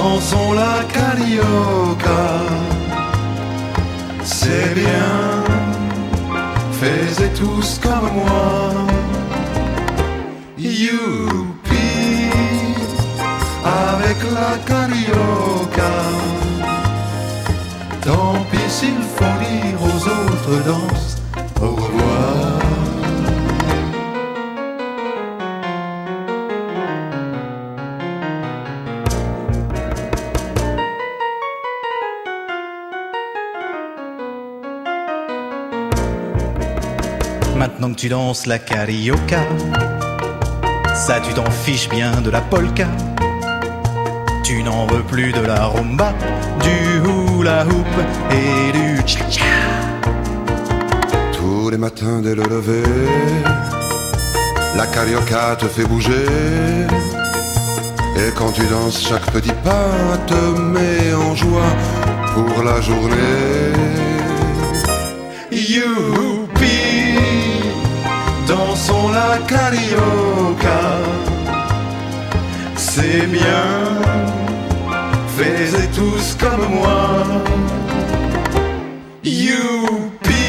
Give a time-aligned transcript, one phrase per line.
[0.00, 2.22] dansons la carioca.
[4.22, 5.14] C'est bien,
[6.80, 8.52] faites tous comme moi.
[10.58, 11.90] Youpi,
[13.88, 15.94] avec la carioca.
[18.06, 21.19] Tant pis s'il faut dire aux autres danses
[38.00, 39.42] tu danses la carioca,
[40.94, 42.86] ça tu t'en fiches bien de la polka.
[44.42, 46.14] Tu n'en veux plus de la rumba,
[46.62, 47.94] du hula hoop
[48.30, 49.44] et du cha-cha.
[51.34, 52.88] Tous les matins dès le lever,
[54.78, 56.26] la carioca te fait bouger.
[58.16, 61.72] Et quand tu danses, chaque petit pas te met en joie
[62.32, 64.09] pour la journée.
[69.20, 70.80] La carioca.
[72.76, 73.66] C'est bien,
[75.36, 77.02] faites tous comme moi.
[79.22, 80.48] Youpi,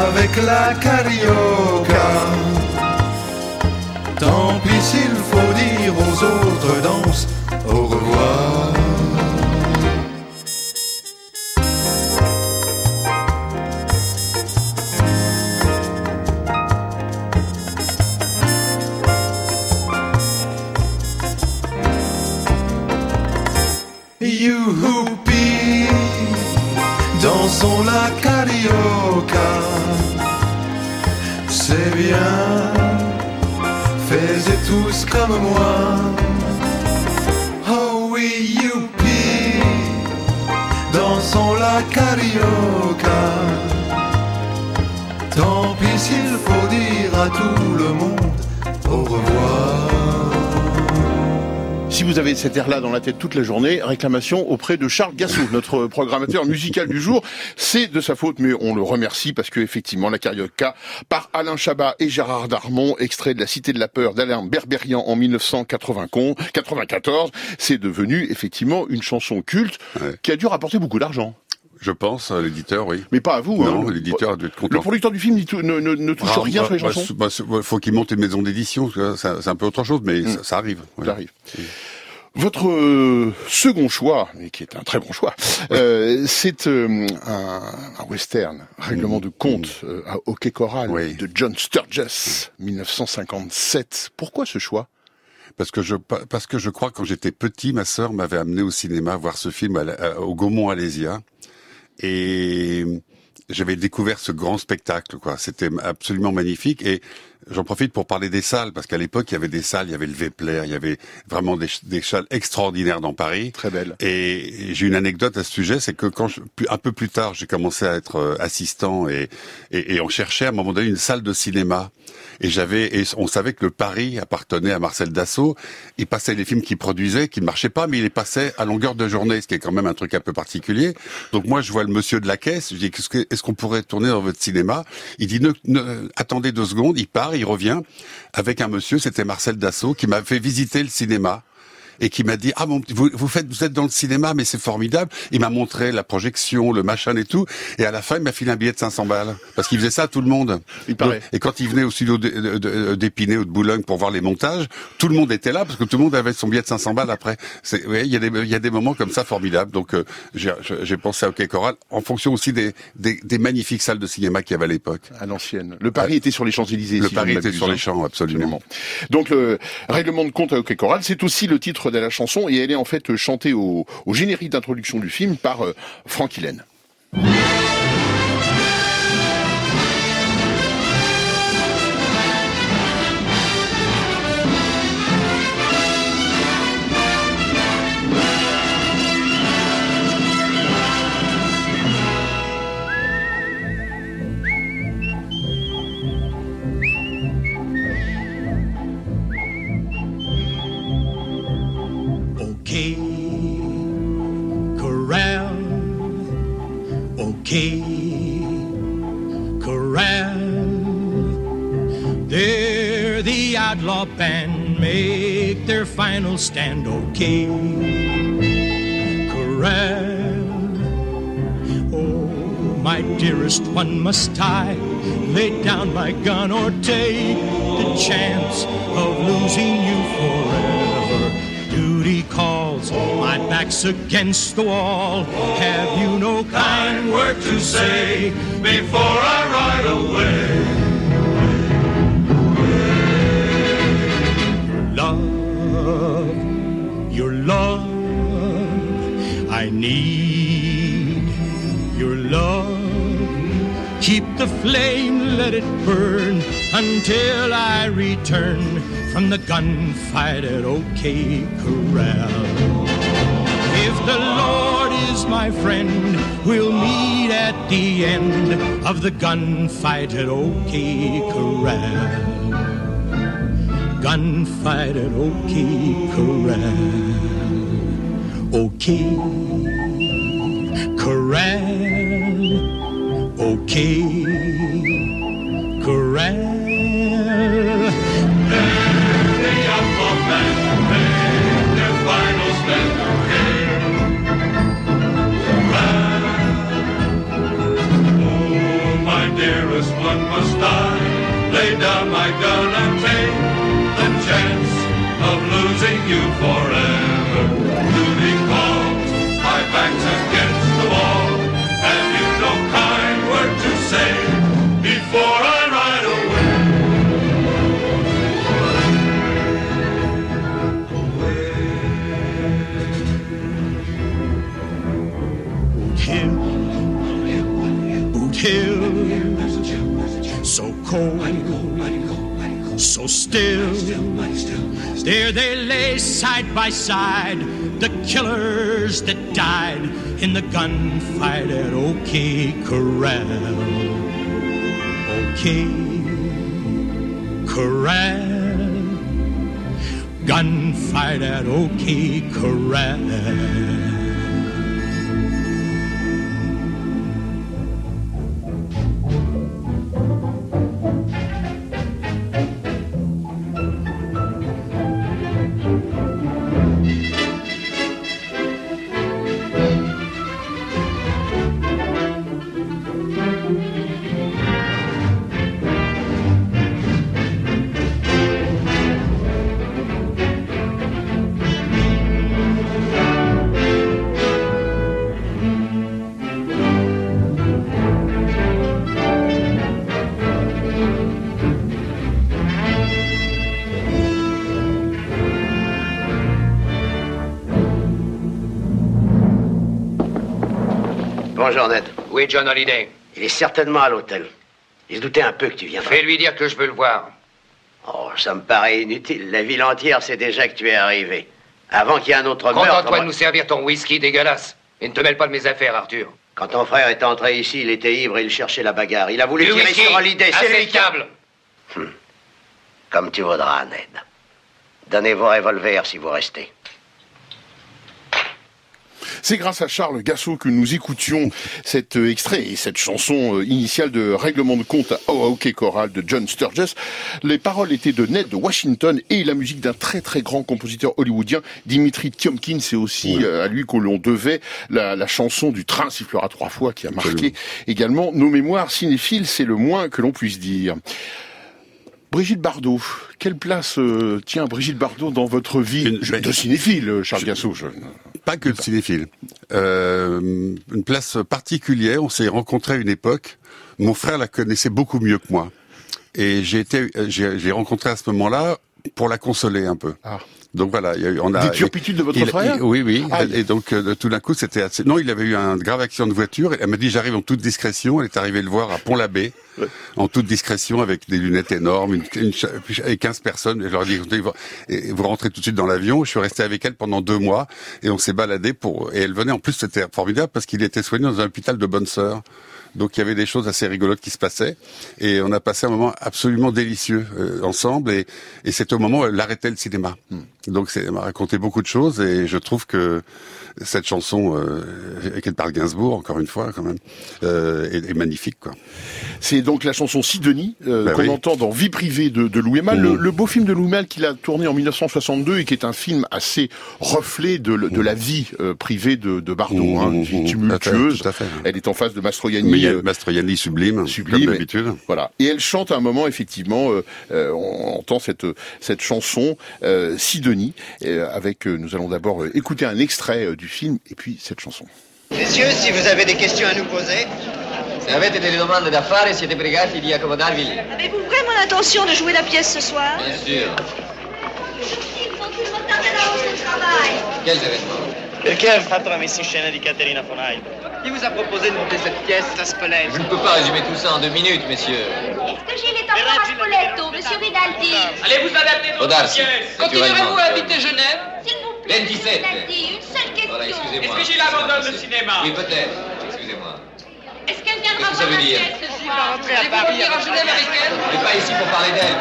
[0.00, 2.10] avec la carioca.
[4.20, 7.26] Tant pis s'il faut dire aux autres danses
[7.68, 8.77] au revoir.
[27.60, 29.50] Dansons la carioca.
[31.48, 32.72] C'est bien,
[34.08, 35.96] faites tous comme moi.
[37.68, 39.60] Oh oui, youpi,
[40.92, 43.22] dansons la carioca.
[45.36, 48.27] Tant pis s'il faut dire à tout le monde
[52.08, 55.46] vous avez cet air-là dans la tête toute la journée, réclamation auprès de Charles Gassou,
[55.52, 57.22] notre programmateur musical du jour.
[57.54, 60.74] C'est de sa faute, mais on le remercie parce que effectivement, la carioca
[61.10, 65.04] par Alain Chabat et Gérard Darmon, extrait de La Cité de la Peur d'Alain Berberian
[65.06, 69.78] en 1994, c'est devenu effectivement une chanson culte
[70.22, 71.34] qui a dû rapporter beaucoup d'argent.
[71.78, 73.04] Je pense à l'éditeur, oui.
[73.12, 73.62] Mais pas à vous.
[73.62, 73.92] Non, hein.
[73.92, 74.74] l'éditeur doit être content.
[74.74, 77.14] Le producteur du film ne, ne, ne touche Ah, rien bah, sur les bah, chansons.
[77.14, 80.42] bah, bah, faut qu'il monte une maison d'édition, c'est un peu autre chose, mais ça,
[80.42, 80.80] ça arrive.
[81.04, 81.30] Ça arrive.
[82.38, 85.34] Votre euh, second choix, mais qui est un très bon choix,
[85.72, 87.62] euh, c'est euh, un,
[87.98, 94.10] un western, règlement de compte euh, à hockey choral de John Sturges, 1957.
[94.16, 94.88] Pourquoi ce choix?
[95.56, 98.62] Parce que je parce que je crois que quand j'étais petit, ma sœur m'avait amené
[98.62, 101.20] au cinéma voir ce film à la- à- au Gaumont Alésia.
[102.00, 102.84] et
[103.48, 105.36] j'avais découvert ce grand spectacle, quoi.
[105.38, 107.00] C'était absolument magnifique et
[107.50, 109.92] J'en profite pour parler des salles, parce qu'à l'époque, il y avait des salles, il
[109.92, 113.52] y avait le Vepler, il y avait vraiment des, des salles extraordinaires dans Paris.
[113.52, 113.96] Très belle.
[114.00, 117.34] Et, j'ai une anecdote à ce sujet, c'est que quand je, un peu plus tard,
[117.34, 119.30] j'ai commencé à être euh, assistant et,
[119.70, 121.90] et, et on cherchait à un moment donné une salle de cinéma.
[122.40, 125.56] Et j'avais, et on savait que le Paris appartenait à Marcel Dassault.
[125.96, 128.64] Il passait les films qu'il produisait, qui ne marchaient pas, mais il les passait à
[128.64, 130.94] longueur de journée, ce qui est quand même un truc un peu particulier.
[131.32, 132.92] Donc moi, je vois le monsieur de la caisse, je dis,
[133.30, 134.84] est-ce qu'on pourrait tourner dans votre cinéma?
[135.18, 135.40] Il dit,
[136.16, 137.80] attendez deux secondes, il part, il revient
[138.32, 141.42] avec un monsieur, c'était Marcel Dassault, qui m'a fait visiter le cinéma
[142.00, 144.44] et qui m'a dit ah bon vous, vous faites vous êtes dans le cinéma mais
[144.44, 145.10] c'est formidable.
[145.32, 147.46] Il m'a montré la projection le machin et tout.
[147.78, 149.36] Et à la fin il m'a filé un billet de 500 balles.
[149.56, 150.60] Parce qu'il faisait ça à tout le monde.
[150.88, 151.20] Il paraît.
[151.32, 154.66] et quand il venait au studio d'Épinay ou de Boulogne pour voir les montages
[154.98, 156.94] tout le monde était là parce que tout le monde avait son billet de 500
[156.94, 157.36] balles après.
[157.62, 159.70] C'est il y a des il y a des moments comme ça formidables.
[159.70, 163.98] Donc euh, j'ai pensé à OK Choral en fonction aussi des, des, des magnifiques salles
[163.98, 165.02] de cinéma qu'il y avait à l'époque.
[165.18, 165.76] À l'ancienne.
[165.80, 168.60] Le Paris était sur les Champs-Élysées le Paris était sur les champs absolument.
[169.10, 172.48] donc le règlement de compte à OK Choral c'est aussi le titre de la chanson
[172.48, 175.74] et elle est en fait chantée au, au générique d'introduction du film par euh,
[176.06, 176.64] Frank Hélène.
[214.08, 216.86] Outlaw band make their final stand.
[216.86, 217.46] Okay,
[219.30, 220.38] Corral.
[221.92, 224.74] Oh, my dearest one, must I
[225.34, 231.70] lay down my gun or take the chance of losing you forever?
[231.70, 235.24] Duty calls, my back's against the wall.
[235.24, 238.30] Have you no kind word to say
[238.62, 240.87] before I ride away?
[254.38, 256.40] The flame, let it burn
[256.72, 258.80] until I return
[259.12, 262.30] from the gunfight at OK Corral.
[263.74, 266.16] If the Lord is my friend,
[266.46, 268.52] we'll meet at the end
[268.86, 271.98] of the gunfight at OK Corral.
[274.00, 275.52] Gunfight at OK
[276.14, 277.08] Corral.
[278.54, 279.47] OK
[283.38, 284.02] okay
[285.82, 286.36] corral.
[292.08, 292.92] Final stand.
[298.20, 300.54] Oh, my dearest one, must
[301.52, 303.36] lay down my gun and take
[303.98, 304.72] the chance
[305.28, 306.67] of losing you forever?
[333.08, 333.72] Still.
[335.04, 337.38] There they lay side by side,
[337.80, 339.82] the killers that died
[340.22, 343.30] in the gunfight at OK Corral.
[345.16, 345.64] OK
[347.46, 348.28] Corral.
[350.26, 353.87] Gunfight at OK Corral.
[401.48, 401.84] Bonjour, Ned.
[402.18, 404.26] Est John Holliday Il est certainement à l'hôtel.
[404.90, 405.96] Il se doutait un peu que tu viendrais.
[405.96, 407.10] Fais-lui dire que je veux le voir.
[407.86, 409.30] Oh, ça me paraît inutile.
[409.30, 411.26] La ville entière sait déjà que tu es arrivé.
[411.70, 412.68] Avant qu'il y ait un autre meurtre...
[412.68, 414.58] Contente-toi de nous servir ton whisky dégueulasse.
[414.82, 416.12] Et ne te mêle pas de mes affaires, Arthur.
[416.34, 419.10] Quand ton frère est entré ici, il était ivre et il cherchait la bagarre.
[419.10, 420.30] Il a voulu Du tirer whisky, sur Holiday.
[420.38, 420.76] C'est lui qui...
[420.76, 421.06] acceptable.
[422.90, 424.02] Comme tu voudras, Ned.
[424.88, 426.52] Donnez vos revolvers si vous restez.
[429.22, 431.30] C'est grâce à Charles Gassot que nous écoutions
[431.64, 435.92] cet euh, extrait et cette chanson euh, initiale de Règlement de compte à OK Choral
[435.92, 436.74] de John Sturges.
[437.22, 441.40] Les paroles étaient de Ned Washington et la musique d'un très très grand compositeur hollywoodien,
[441.66, 442.58] Dimitri Tiomkin.
[442.60, 446.48] C'est aussi euh, à lui que l'on devait la, la chanson du train sifflera trois
[446.48, 447.32] fois qui a marqué
[447.66, 449.26] également nos mémoires cinéphiles.
[449.26, 450.76] C'est le moins que l'on puisse dire.
[452.10, 452.80] Brigitte Bardot,
[453.18, 457.66] quelle place euh, tient Brigitte Bardot dans votre vie Je- de cinéphile, euh, Charles je-
[458.24, 459.06] Pas que de cinéphile.
[459.52, 462.02] Euh, une place particulière.
[462.02, 463.38] On s'est rencontrés à une époque.
[463.78, 465.50] Mon frère la connaissait beaucoup mieux que moi.
[466.14, 468.58] Et j'ai été, j'ai j'ai rencontré à ce moment-là
[468.94, 469.94] pour la consoler un peu.
[470.54, 472.56] Donc voilà, il y a eu, on a Des turpitudes de votre il- frère?
[472.56, 473.04] il- Oui, oui.
[473.10, 473.30] Aïe.
[473.34, 474.82] Et donc euh, tout d'un coup, c'était assez.
[474.82, 476.54] Non, il avait eu un grave accident de voiture.
[476.58, 478.00] Elle m'a dit j'arrive en toute discrétion.
[478.00, 479.32] Elle est arrivée le voir à Pont-l'Abbé,
[479.96, 482.32] en toute discrétion, avec des lunettes énormes, une, une
[482.86, 483.60] et 15 personnes.
[483.60, 484.32] Et je leur ai dit écoutez, vous,
[484.70, 486.02] et vous rentrez tout de suite dans l'avion.
[486.04, 487.46] Je suis resté avec elle pendant deux mois
[487.82, 488.90] et on s'est baladé pour.
[488.94, 491.66] Et elle venait en plus, c'était formidable parce qu'il était soigné dans un hôpital de
[491.66, 492.22] bonne sœur.
[492.74, 494.56] Donc il y avait des choses assez rigolotes qui se passaient
[494.98, 498.06] et on a passé un moment absolument délicieux euh, ensemble et,
[498.44, 499.96] et c'est au moment où elle arrêtait le cinéma.
[500.46, 503.02] Donc c'est- elle m'a raconté beaucoup de choses et je trouve que
[503.62, 506.78] cette chanson, euh, qu'elle parle Gainsbourg encore une fois quand même,
[507.24, 508.52] euh, est, est magnifique quoi.
[509.20, 511.08] C'est donc la chanson Sidonie euh, Bah qu'on oui.
[511.10, 512.94] entend dans Vie privée de, de Louis le, Mmh.
[512.96, 515.72] le beau film de Louis Malle qu'il a tourné en 1962 et qui est un
[515.72, 520.02] film assez reflet de, de la vie euh, privée de, de Bardot, Mmh, hein, une
[520.04, 521.00] vie tumultueuse.
[521.00, 521.24] tout à fait.
[521.44, 522.48] Elle est en face de Mastroianni.
[522.58, 524.24] Mais il y a euh, Mastroianni sublime, sublime.
[524.24, 524.74] comme d'habitude.
[524.86, 525.10] Voilà.
[525.18, 528.26] Et elle chante à un moment, effectivement, euh, euh, on entend cette
[528.60, 530.54] cette chanson euh, Sidonie.
[530.84, 534.40] euh, avec, euh, nous allons d'abord écouter un extrait euh, du film et puis cette
[534.40, 534.64] chanson.
[535.10, 537.06] Messieurs, si vous avez des questions à nous poser...
[537.86, 540.58] Se avete delle domande da fare siete pregati di accomodarvi lì.
[540.58, 542.98] Avez-vous vraiment l'intention de jouer la pièce ce soir?
[542.98, 543.54] Bien sûr.
[547.24, 547.96] Quels événements?
[548.22, 550.40] Perché hai fatto la messa in scena di Caterina Fonai?
[550.84, 552.90] Qui vous a proposé de monter cette pièce Ça Spolète.
[552.92, 554.74] Je ne peux pas résumer tout ça en deux minutes, messieurs.
[554.78, 559.20] Est-ce que j'ai les encore à Spoleto, monsieur Rinaldi Allez vous adapter dans Audarci.
[559.58, 561.88] Continuerez-vous à habiter Genève S'il vous plaît, 27.
[561.88, 563.28] monsieur Rinaldi, une seule question.
[563.30, 563.84] Voilà, excusez-moi.
[563.98, 565.74] Est-ce que j'ai l'abandonne le cinéma Oui, peut-être.
[566.06, 566.54] Excusez-moi.
[567.28, 569.82] Est-ce qu'elle viendra Qu'est-ce que ça voir veut la dire pièce ce soir à Paris
[569.82, 571.98] à Genève avec elle On n'est pas ici pour parler d'elle.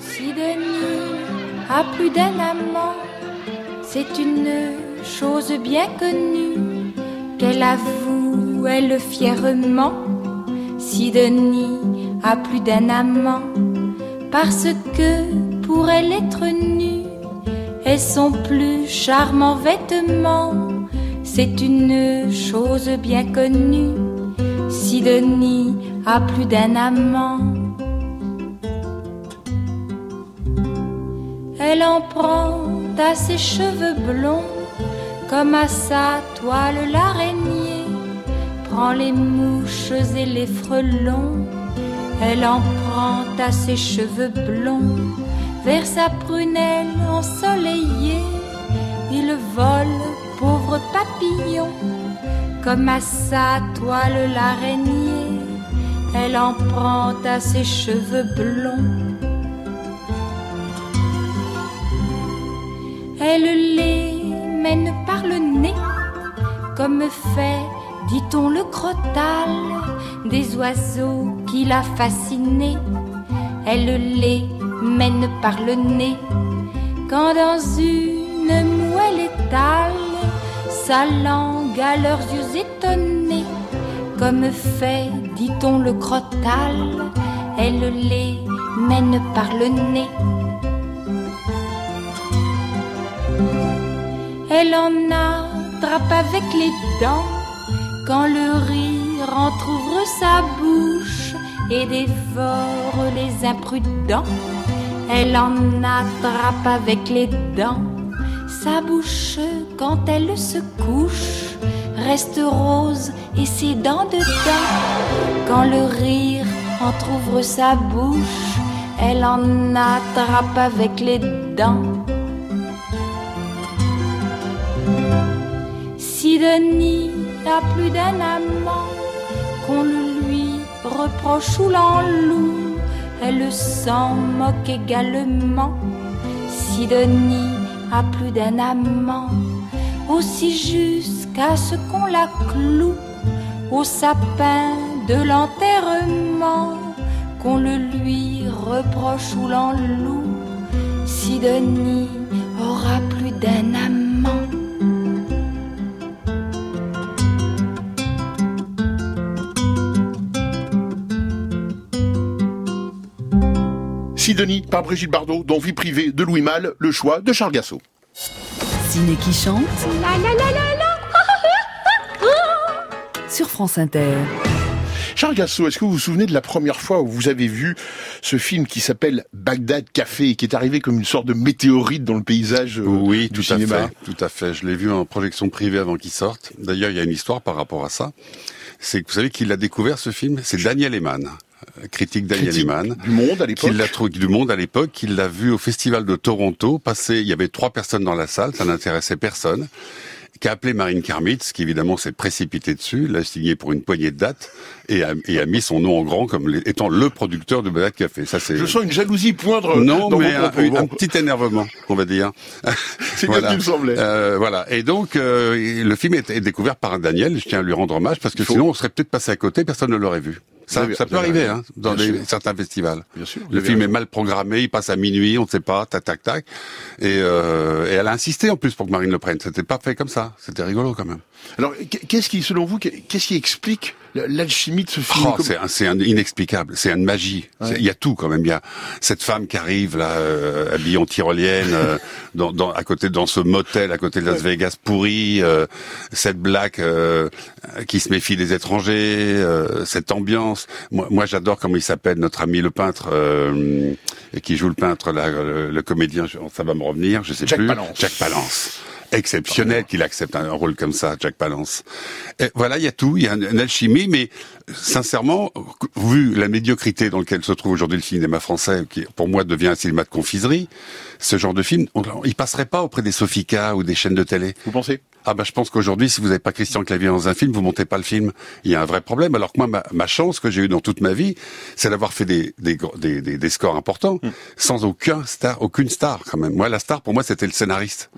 [0.00, 1.16] Sidonie
[1.70, 2.94] a plus d'un amant,
[3.94, 6.92] c'est une chose bien connue
[7.38, 9.92] qu'elle avoue, elle fièrement.
[10.78, 11.78] Sidonie
[12.24, 13.44] a plus d'un amant,
[14.32, 15.12] parce que
[15.64, 17.06] pour elle être nue
[17.84, 20.50] est son plus charmant vêtement.
[21.22, 23.94] C'est une chose bien connue,
[24.70, 27.38] Sidonie a plus d'un amant.
[31.60, 34.44] Elle en prend à ses cheveux blonds,
[35.28, 37.86] comme à sa toile l'araignée.
[38.70, 41.46] Prend les mouches et les frelons,
[42.22, 44.96] elle en prend à ses cheveux blonds,
[45.64, 48.24] vers sa prunelle ensoleillée.
[49.12, 50.00] Il vole,
[50.38, 51.68] pauvre papillon,
[52.62, 55.40] comme à sa toile l'araignée.
[56.16, 59.23] Elle en prend à ses cheveux blonds.
[63.20, 64.22] Elle les
[64.62, 65.74] mène par le nez,
[66.76, 67.02] comme
[67.34, 67.60] fait,
[68.08, 69.50] dit-on, le crottal
[70.24, 72.76] des oiseaux qui l'a fasciné.
[73.66, 74.44] Elle les
[74.82, 76.16] mène par le nez,
[77.08, 79.92] quand dans une moelle étale
[80.68, 83.44] sa langue à leurs yeux étonnés,
[84.18, 87.10] comme fait, dit-on, le crottal.
[87.56, 88.38] Elle les
[88.76, 90.08] mène par le nez.
[94.56, 97.26] Elle en attrape avec les dents
[98.06, 101.34] quand le rire entr'ouvre sa bouche
[101.70, 104.30] et dévore les imprudents.
[105.10, 107.82] Elle en attrape avec les dents
[108.62, 109.38] sa bouche
[109.76, 111.56] quand elle se couche
[111.96, 114.68] reste rose et ses dents dedans.
[115.48, 116.46] Quand le rire
[116.80, 118.58] entr'ouvre sa bouche,
[119.00, 121.18] elle en attrape avec les
[121.56, 121.82] dents.
[126.34, 127.10] Sidonie
[127.46, 128.88] a plus d'un amant,
[129.64, 130.48] qu'on le lui
[130.82, 132.76] reproche ou l'enloue,
[133.22, 135.78] elle s'en moque également.
[136.48, 137.54] Sidonie
[137.92, 139.28] a plus d'un amant,
[140.08, 142.98] aussi jusqu'à ce qu'on la cloue
[143.70, 144.72] au sapin
[145.06, 146.78] de l'enterrement,
[147.40, 150.34] qu'on le lui reproche ou l'enloue.
[151.06, 152.08] Sidonie
[152.60, 154.13] aura plus d'un amant.
[164.24, 167.82] Sidonie par Brigitte Bardot, dans Vie privée de Louis Malle, le choix de Charles Gassot.
[168.88, 169.66] Ciné qui chante
[170.00, 170.90] La la la la la
[173.28, 174.14] sur France Inter.
[175.14, 177.76] Charles Gassot, est-ce que vous vous souvenez de la première fois où vous avez vu
[178.22, 182.04] ce film qui s'appelle Bagdad Café et qui est arrivé comme une sorte de météorite
[182.04, 184.54] dans le paysage euh, Oui, du tout à cinéma fait, tout à fait.
[184.54, 186.54] Je l'ai vu en projection privée avant qu'il sorte.
[186.56, 188.12] D'ailleurs, il y a une histoire par rapport à ça.
[188.78, 190.40] C'est que vous savez qui l'a découvert ce film?
[190.42, 191.28] C'est Daniel Eman,
[191.90, 192.96] critique Daniel Eman.
[193.04, 193.70] du Monde à l'époque.
[193.70, 197.16] Qui l'a trouvé du Monde à l'époque, qui l'a vu au Festival de Toronto passer.
[197.20, 199.68] Il y avait trois personnes dans la salle, ça n'intéressait personne
[200.40, 204.10] qui a appelé Marine Karmitz, qui évidemment s'est précipité dessus, l'a signé pour une poignée
[204.10, 204.50] de dates
[204.88, 207.70] et a, et a mis son nom en grand comme les- étant le producteur de
[207.70, 208.26] Balade Café.
[208.26, 208.56] Ça c'est.
[208.56, 210.44] Je sens une jalousie poindre Non, dans mais un,
[210.76, 212.32] un petit énervement, on va dire.
[213.16, 213.94] C'est bien ce qu'il me semblait.
[213.96, 214.66] Euh, voilà.
[214.72, 217.38] Et donc, euh, le film est, est découvert par Daniel.
[217.38, 219.36] Je tiens à lui rendre hommage parce que faut- sinon, on serait peut-être passé à
[219.36, 220.40] côté, personne ne l'aurait vu.
[220.66, 223.04] Ça, peut arriver hein, dans les- certains festivals.
[223.16, 225.86] Bien sûr, Le film est mal programmé, il passe à minuit, on ne sait pas,
[225.86, 226.44] tac, tac, tac.
[227.00, 229.38] Et, euh, et elle a insisté en plus pour que Marine le prenne.
[229.40, 230.34] C'était pas fait comme ça.
[230.38, 231.20] C'était rigolo quand même.
[231.58, 231.72] Alors,
[232.08, 235.68] qu'est-ce qui, selon vous, qu'est-ce qui explique l'alchimie de ce film Oh, Comme- c'est un-
[235.68, 237.48] c'est un inexplicable, c'est une magie.
[237.60, 237.74] Ouais.
[237.76, 238.40] Il y a tout quand même.
[238.44, 238.62] Il y a
[239.00, 241.98] cette femme qui arrive là, euh, habillée en tyrolienne, euh,
[242.34, 245.42] dans, dans, à côté dans ce motel à côté de Las Vegas pourri.
[245.42, 245.66] euh,
[246.12, 247.28] cette blague euh,
[247.88, 248.92] qui se méfie des étrangers,
[249.36, 250.66] euh, cette ambiance.
[250.90, 253.92] Moi, moi j'adore comment il s'appelle notre ami le peintre euh,
[254.32, 256.26] et qui joue le peintre là, le, le comédien.
[256.54, 257.66] Ça va me revenir, je sais Jack plus.
[257.66, 257.88] Palance.
[257.98, 258.70] Jack Palance.
[259.12, 261.84] Exceptionnel qu'il accepte un rôle comme ça, Jack Palance.
[262.38, 264.28] Et voilà, il y a tout, il y a une, alchimie, mais
[264.74, 265.52] sincèrement,
[265.96, 269.68] vu la médiocrité dans laquelle se trouve aujourd'hui le cinéma français, qui pour moi devient
[269.68, 270.68] un cinéma de confiserie,
[271.18, 274.24] ce genre de film, on, il passerait pas auprès des Sofica ou des chaînes de
[274.24, 274.54] télé.
[274.66, 275.00] Vous pensez?
[275.26, 277.62] Ah bah je pense qu'aujourd'hui, si vous n'avez pas Christian Clavier dans un film, vous
[277.62, 278.32] montez pas le film.
[278.64, 279.34] Il y a un vrai problème.
[279.34, 281.34] Alors que moi, ma, ma chance que j'ai eue dans toute ma vie,
[281.76, 284.20] c'est d'avoir fait des, des, gros- des, des, des scores importants,
[284.56, 286.54] sans aucun star, aucune star quand même.
[286.54, 288.10] Moi, la star pour moi, c'était le scénariste.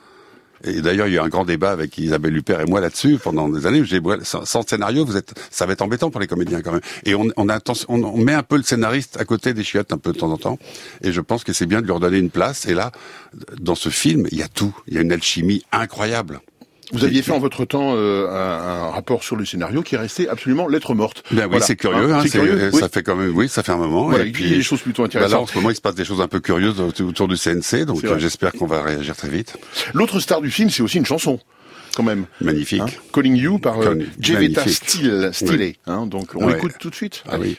[0.64, 3.18] Et d'ailleurs, il y a eu un grand débat avec Isabelle Huppert et moi là-dessus
[3.22, 3.84] pendant des années.
[3.84, 6.80] J'ai sans, sans scénario, vous êtes, ça va être embêtant pour les comédiens quand même.
[7.04, 9.92] Et on, on, a, on, on met un peu le scénariste à côté des chiottes
[9.92, 10.58] un peu de temps en temps.
[11.02, 12.66] Et je pense que c'est bien de leur donner une place.
[12.66, 12.92] Et là,
[13.58, 14.76] dans ce film, il y a tout.
[14.88, 16.40] Il y a une alchimie incroyable.
[16.92, 19.98] Vous aviez fait en votre temps euh, un, un rapport sur le scénario qui est
[19.98, 21.24] resté absolument lettre morte.
[21.32, 21.64] Ben oui, Voilà.
[21.66, 22.12] c'est curieux.
[22.12, 22.78] Hein, Hein, curieux, oui.
[22.80, 24.08] Ça fait quand même, oui, ça fait un moment.
[24.08, 25.42] Voilà, et il y a des choses plutôt bah là, intéressantes.
[25.42, 28.02] en ce moment, il se passe des choses un peu curieuses autour du CNC, donc
[28.18, 29.56] j'espère qu'on va réagir très vite.
[29.94, 31.40] L'autre star du film, c'est aussi une chanson,
[31.96, 32.26] quand même.
[32.40, 32.80] Magnifique.
[32.82, 34.68] Hein Calling You par euh, magnifique.
[34.68, 35.30] Steele.
[35.32, 35.76] Steele, Oui.
[35.86, 36.54] hein, donc on Ouais.
[36.54, 37.24] l'écoute tout de suite.
[37.28, 37.56] Ah oui.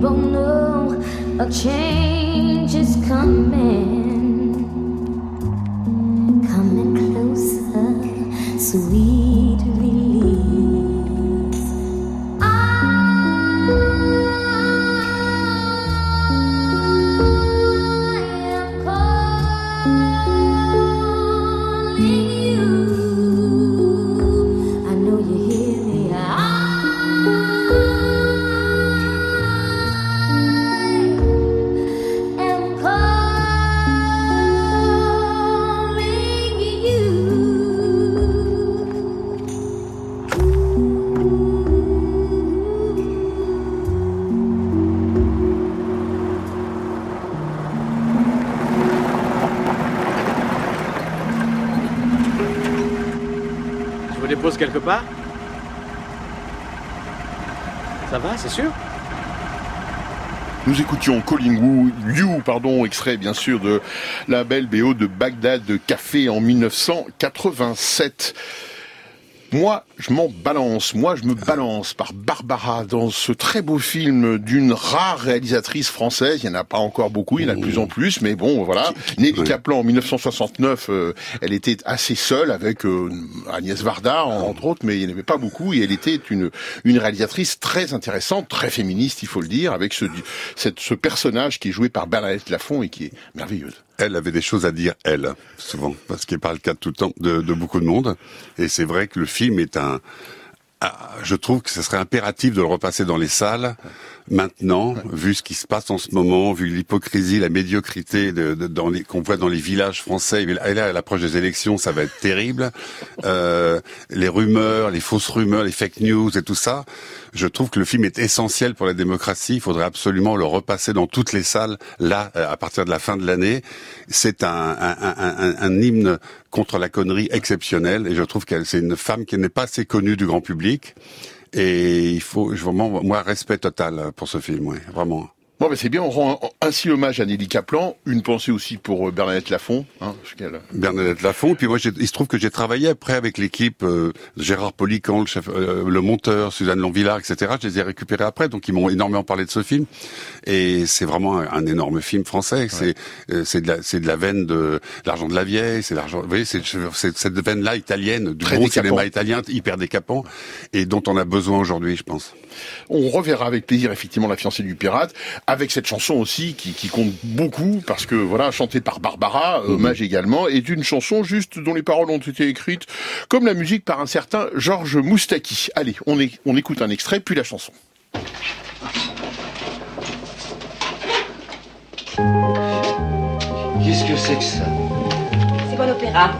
[0.00, 1.04] people know
[1.38, 4.64] a change is coming,
[6.48, 8.58] coming closer.
[8.58, 8.99] Sweet.
[60.66, 63.80] Nous écoutions Calling Wu, You, pardon, extrait bien sûr de
[64.28, 68.34] la belle BO de Bagdad de Café en 1987.
[69.52, 74.38] Moi, je m'en balance, moi je me balance par Barbara dans ce très beau film
[74.38, 76.40] d'une rare réalisatrice française.
[76.44, 78.20] Il n'y en a pas encore beaucoup, il y en a de plus en plus,
[78.20, 78.92] mais bon, voilà.
[79.18, 83.10] Nelly Kaplan en 1969, euh, elle était assez seule avec euh,
[83.52, 86.50] Agnès Varda, entre autres, mais il n'y en avait pas beaucoup, et elle était une,
[86.84, 90.04] une réalisatrice très intéressante, très féministe, il faut le dire, avec ce,
[90.54, 93.74] cette, ce personnage qui est joué par Bernadette Lafont et qui est merveilleuse.
[94.00, 96.94] Elle avait des choses à dire, elle, souvent, parce qu'il pas le cas tout le
[96.94, 98.16] temps de beaucoup de monde.
[98.56, 100.00] Et c'est vrai que le film est un...
[100.80, 103.76] ah, Je trouve que ce serait impératif de le repasser dans les salles
[104.30, 108.68] maintenant, vu ce qui se passe en ce moment, vu l'hypocrisie, la médiocrité de, de-
[108.68, 110.42] dans les- qu'on voit dans les villages français.
[110.44, 112.70] Et là, à l'approche des élections, ça va être terrible.
[113.24, 116.84] Euh, les rumeurs, les fausses rumeurs, les fake news et tout ça.
[117.32, 119.54] Je trouve que le film est essentiel pour la démocratie.
[119.56, 123.00] Il faudrait absolument le repasser dans toutes les salles là euh, à partir de la
[123.00, 123.62] fin de l'année.
[124.08, 126.18] C'est un, un, un, un- un hymne
[126.50, 129.86] contre la connerie exceptionnel et je trouve qu'elle c'est une femme qui n'est pas assez
[129.86, 130.94] connue du grand public.
[131.52, 135.30] Et il faut je- vraiment moi respect total pour ce film, oui, vraiment.
[135.60, 139.06] Bon, ben c'est bien, on rend ainsi hommage à Nelly Kaplan, une pensée aussi pour
[139.06, 140.58] euh, Bernadette Lafont, hein, qu'elle...
[140.72, 141.52] Bernadette Lafont.
[141.52, 145.20] Et puis moi, il se trouve que j'ai travaillé après avec l'équipe euh, Gérard Polican,
[145.20, 147.56] le, chef, euh, le monteur, Suzanne Lonvillard, etc.
[147.60, 149.84] Je les ai récupérés après, donc ils m'ont énormément parlé de ce film.
[150.46, 152.68] Et c'est vraiment un, un énorme film français.
[152.70, 152.94] C'est
[153.30, 155.82] euh, c'est de la c'est de la veine de l'argent de la vieille.
[155.82, 156.22] C'est l'argent.
[156.22, 156.62] Vous voyez, c'est
[156.94, 158.86] c'est cette veine-là italienne, du Très bon décapant.
[158.86, 160.24] cinéma italien, hyper décapant,
[160.72, 162.32] et dont on a besoin aujourd'hui, je pense.
[162.88, 165.14] On reverra avec plaisir effectivement la fiancée du pirate,
[165.50, 169.74] avec cette chanson aussi qui, qui compte beaucoup, parce que voilà, chantée par Barbara, Mhm.
[169.74, 172.86] hommage également, est une chanson juste dont les paroles ont été écrites
[173.28, 175.68] comme la musique par un certain Georges Moustaki.
[175.74, 177.72] Allez, on, est, on écoute un extrait, puis la chanson.
[183.84, 184.64] Qu'est-ce que c'est que ça?
[185.68, 186.30] C'est quoi l'opéra?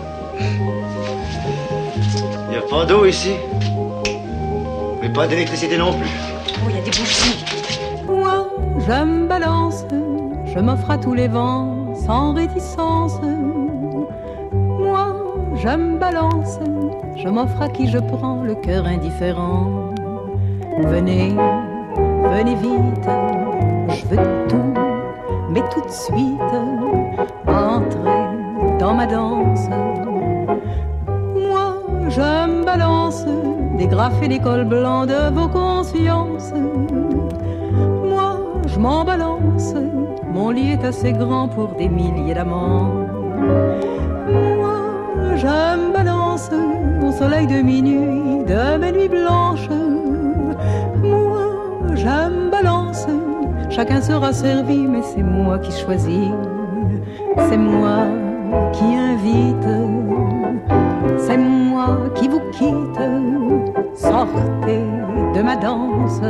[2.53, 3.33] Y a pas d'eau ici?
[5.03, 6.09] Mais pas d'électricité non plus.
[6.49, 7.45] Oh, il y a des bougies.
[8.11, 9.85] Moi, je me balance,
[10.45, 13.21] je m'offre à tous les vents sans réticence.
[14.53, 15.15] Moi,
[15.55, 16.59] je me balance,
[17.17, 19.95] je m'offre à qui je prends le cœur indifférent.
[20.79, 21.35] Venez,
[22.35, 23.09] venez vite,
[23.89, 24.75] je veux tout,
[25.51, 26.53] mais tout de suite,
[27.47, 28.31] entrez
[28.79, 29.69] dans ma danse.
[31.37, 31.77] Moi,
[32.09, 33.25] je me balance,
[33.79, 36.53] dégrafer les cols blancs de vos consciences.
[38.81, 39.75] M'en balance,
[40.33, 42.89] mon lit est assez grand pour des milliers d'amants.
[44.33, 46.51] Moi, je me balance
[47.07, 49.69] au soleil de minuit, de mes nuits blanches.
[51.03, 51.49] Moi,
[51.95, 53.07] je balance,
[53.69, 56.31] chacun sera servi, mais c'est moi qui choisis.
[57.51, 58.07] C'est moi
[58.73, 59.73] qui invite,
[61.19, 63.03] c'est moi qui vous quitte.
[63.95, 64.85] Sortez
[65.35, 66.23] de ma danse.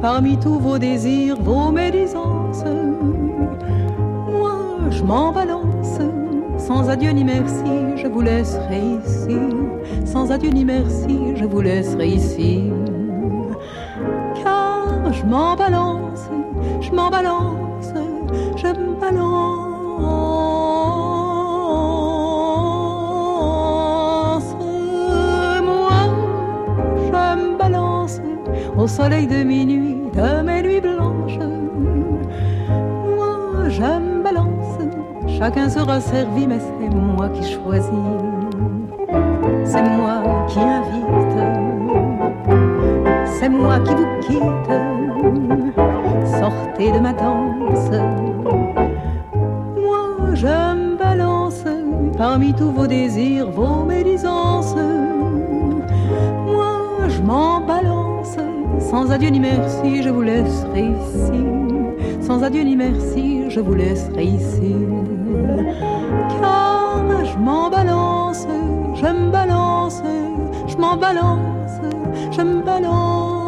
[0.00, 2.64] Parmi tous vos désirs, vos médisances.
[4.30, 4.58] Moi,
[4.90, 5.98] je m'en balance.
[6.58, 9.38] Sans adieu ni merci, je vous laisserai ici.
[10.04, 12.70] Sans adieu ni merci, je vous laisserai ici.
[14.42, 16.28] Car je m'en balance,
[16.80, 17.92] je m'en balance,
[18.56, 19.70] je me balance.
[28.80, 29.89] Au soleil de minuit,
[35.40, 37.88] chacun sera servi, mais c'est moi qui choisis.
[39.64, 40.16] C'est moi
[40.48, 41.38] qui invite,
[43.24, 44.72] c'est moi qui vous quitte.
[46.38, 47.90] Sortez de ma danse.
[49.84, 51.64] Moi, je me balance
[52.18, 54.74] parmi tous vos désirs, vos médisances.
[56.54, 58.36] Moi, je m'en balance,
[58.78, 61.44] sans adieu ni merci, je vous laisserai ici.
[62.20, 64.74] Sans adieu ni merci, je vous laisserai ici.
[66.40, 68.46] Car je m'en balance,
[68.94, 70.02] je me balance,
[70.66, 71.80] je m'en balance,
[72.32, 73.39] je me balance.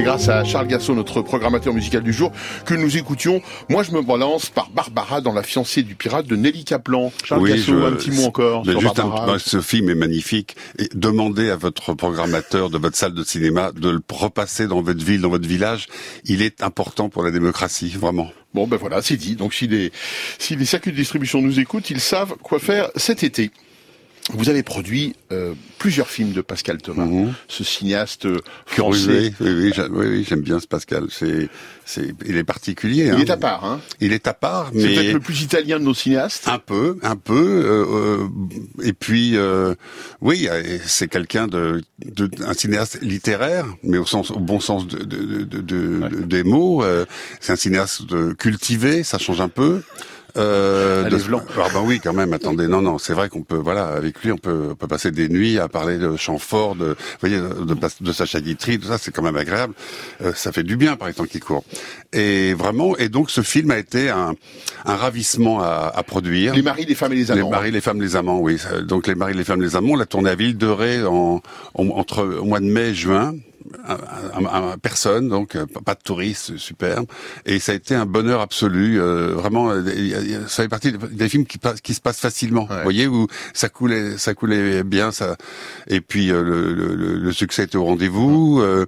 [0.00, 2.32] C'est grâce à Charles Gassot, notre programmateur musical du jour,
[2.64, 6.36] que nous écoutions Moi je me balance par Barbara dans La fiancée du pirate de
[6.36, 7.12] Nelly Kaplan.
[7.22, 9.38] Charles Oui, Gassot, je- un petit mot encore sur juste un- Barbara.
[9.38, 10.56] ce film est magnifique.
[10.78, 15.04] Et demandez à votre programmateur de votre salle de cinéma de le repasser dans votre
[15.04, 15.86] ville, dans votre village.
[16.24, 18.30] Il est important pour la démocratie, vraiment.
[18.54, 19.36] Bon ben voilà, c'est dit.
[19.36, 19.92] Donc si les,
[20.38, 23.50] si les circuits de distribution nous écoutent, ils savent quoi faire cet été.
[24.32, 27.06] Vous avez produit euh, plusieurs films de Pascal Thomas,
[27.48, 29.32] ce cinéaste euh, français.
[29.40, 31.06] Oui, oui, oui, j'a- oui, oui, j'aime bien ce Pascal.
[31.10, 31.48] C'est,
[31.84, 33.06] c'est, il est particulier.
[33.06, 33.18] Il hein.
[33.18, 35.84] est à part, hein Il est à part, C'est mais peut-être le plus italien de
[35.84, 36.46] nos cinéastes.
[36.46, 37.34] un peu, un peu.
[37.34, 38.28] euh, euh,
[38.84, 39.74] et puis, euh,
[40.20, 44.86] oui, euh, c'est quelqu'un de, de, un cinéaste littéraire, mais au sens, au bon sens
[44.86, 45.60] de, de, de, de-
[46.08, 46.84] de- des mots.
[46.84, 47.04] euh,
[47.40, 49.82] c'est un cinéaste cultivé, ça change un peu.
[50.36, 51.42] Euh, Allez, de- Vlan.
[51.58, 52.32] Ah ben oui, quand même.
[52.32, 55.10] Attendez, non, non, c'est vrai qu'on peut, voilà, avec lui, on peut, on peut passer
[55.10, 58.88] des nuits à parler de chants forts, de, vous voyez, de, de Sacha Guitry, tout
[58.88, 59.74] ça, c'est quand même agréable.
[60.22, 61.64] Euh, ça fait du bien par les temps qui courent.
[62.12, 64.34] Et vraiment, et donc ce film a été un,
[64.84, 66.54] un ravissement à, à produire.
[66.54, 67.44] Les maris, les femmes et les amants.
[67.44, 68.58] Les maris, les femmes, les amants, oui.
[68.82, 71.40] Donc les maris, les femmes, les amants, on l'a tourné à Ville de Ré en,
[71.74, 73.34] en- entre au mois de mai et juin.
[73.86, 77.06] Un, un- personne, donc euh, pas de touristes, superbe.
[77.44, 79.00] Et ça a été un bonheur absolu.
[79.00, 79.82] euh, vraiment, euh,
[80.48, 82.66] ça fait partie des- films qui, qui se passent facilement.
[82.70, 85.12] Vous voyez où ça coulait, ça coulait bien.
[85.12, 85.36] Ça.
[85.88, 88.60] Et puis euh, le, le- le- succès était au rendez-vous.
[88.60, 88.86] Euh,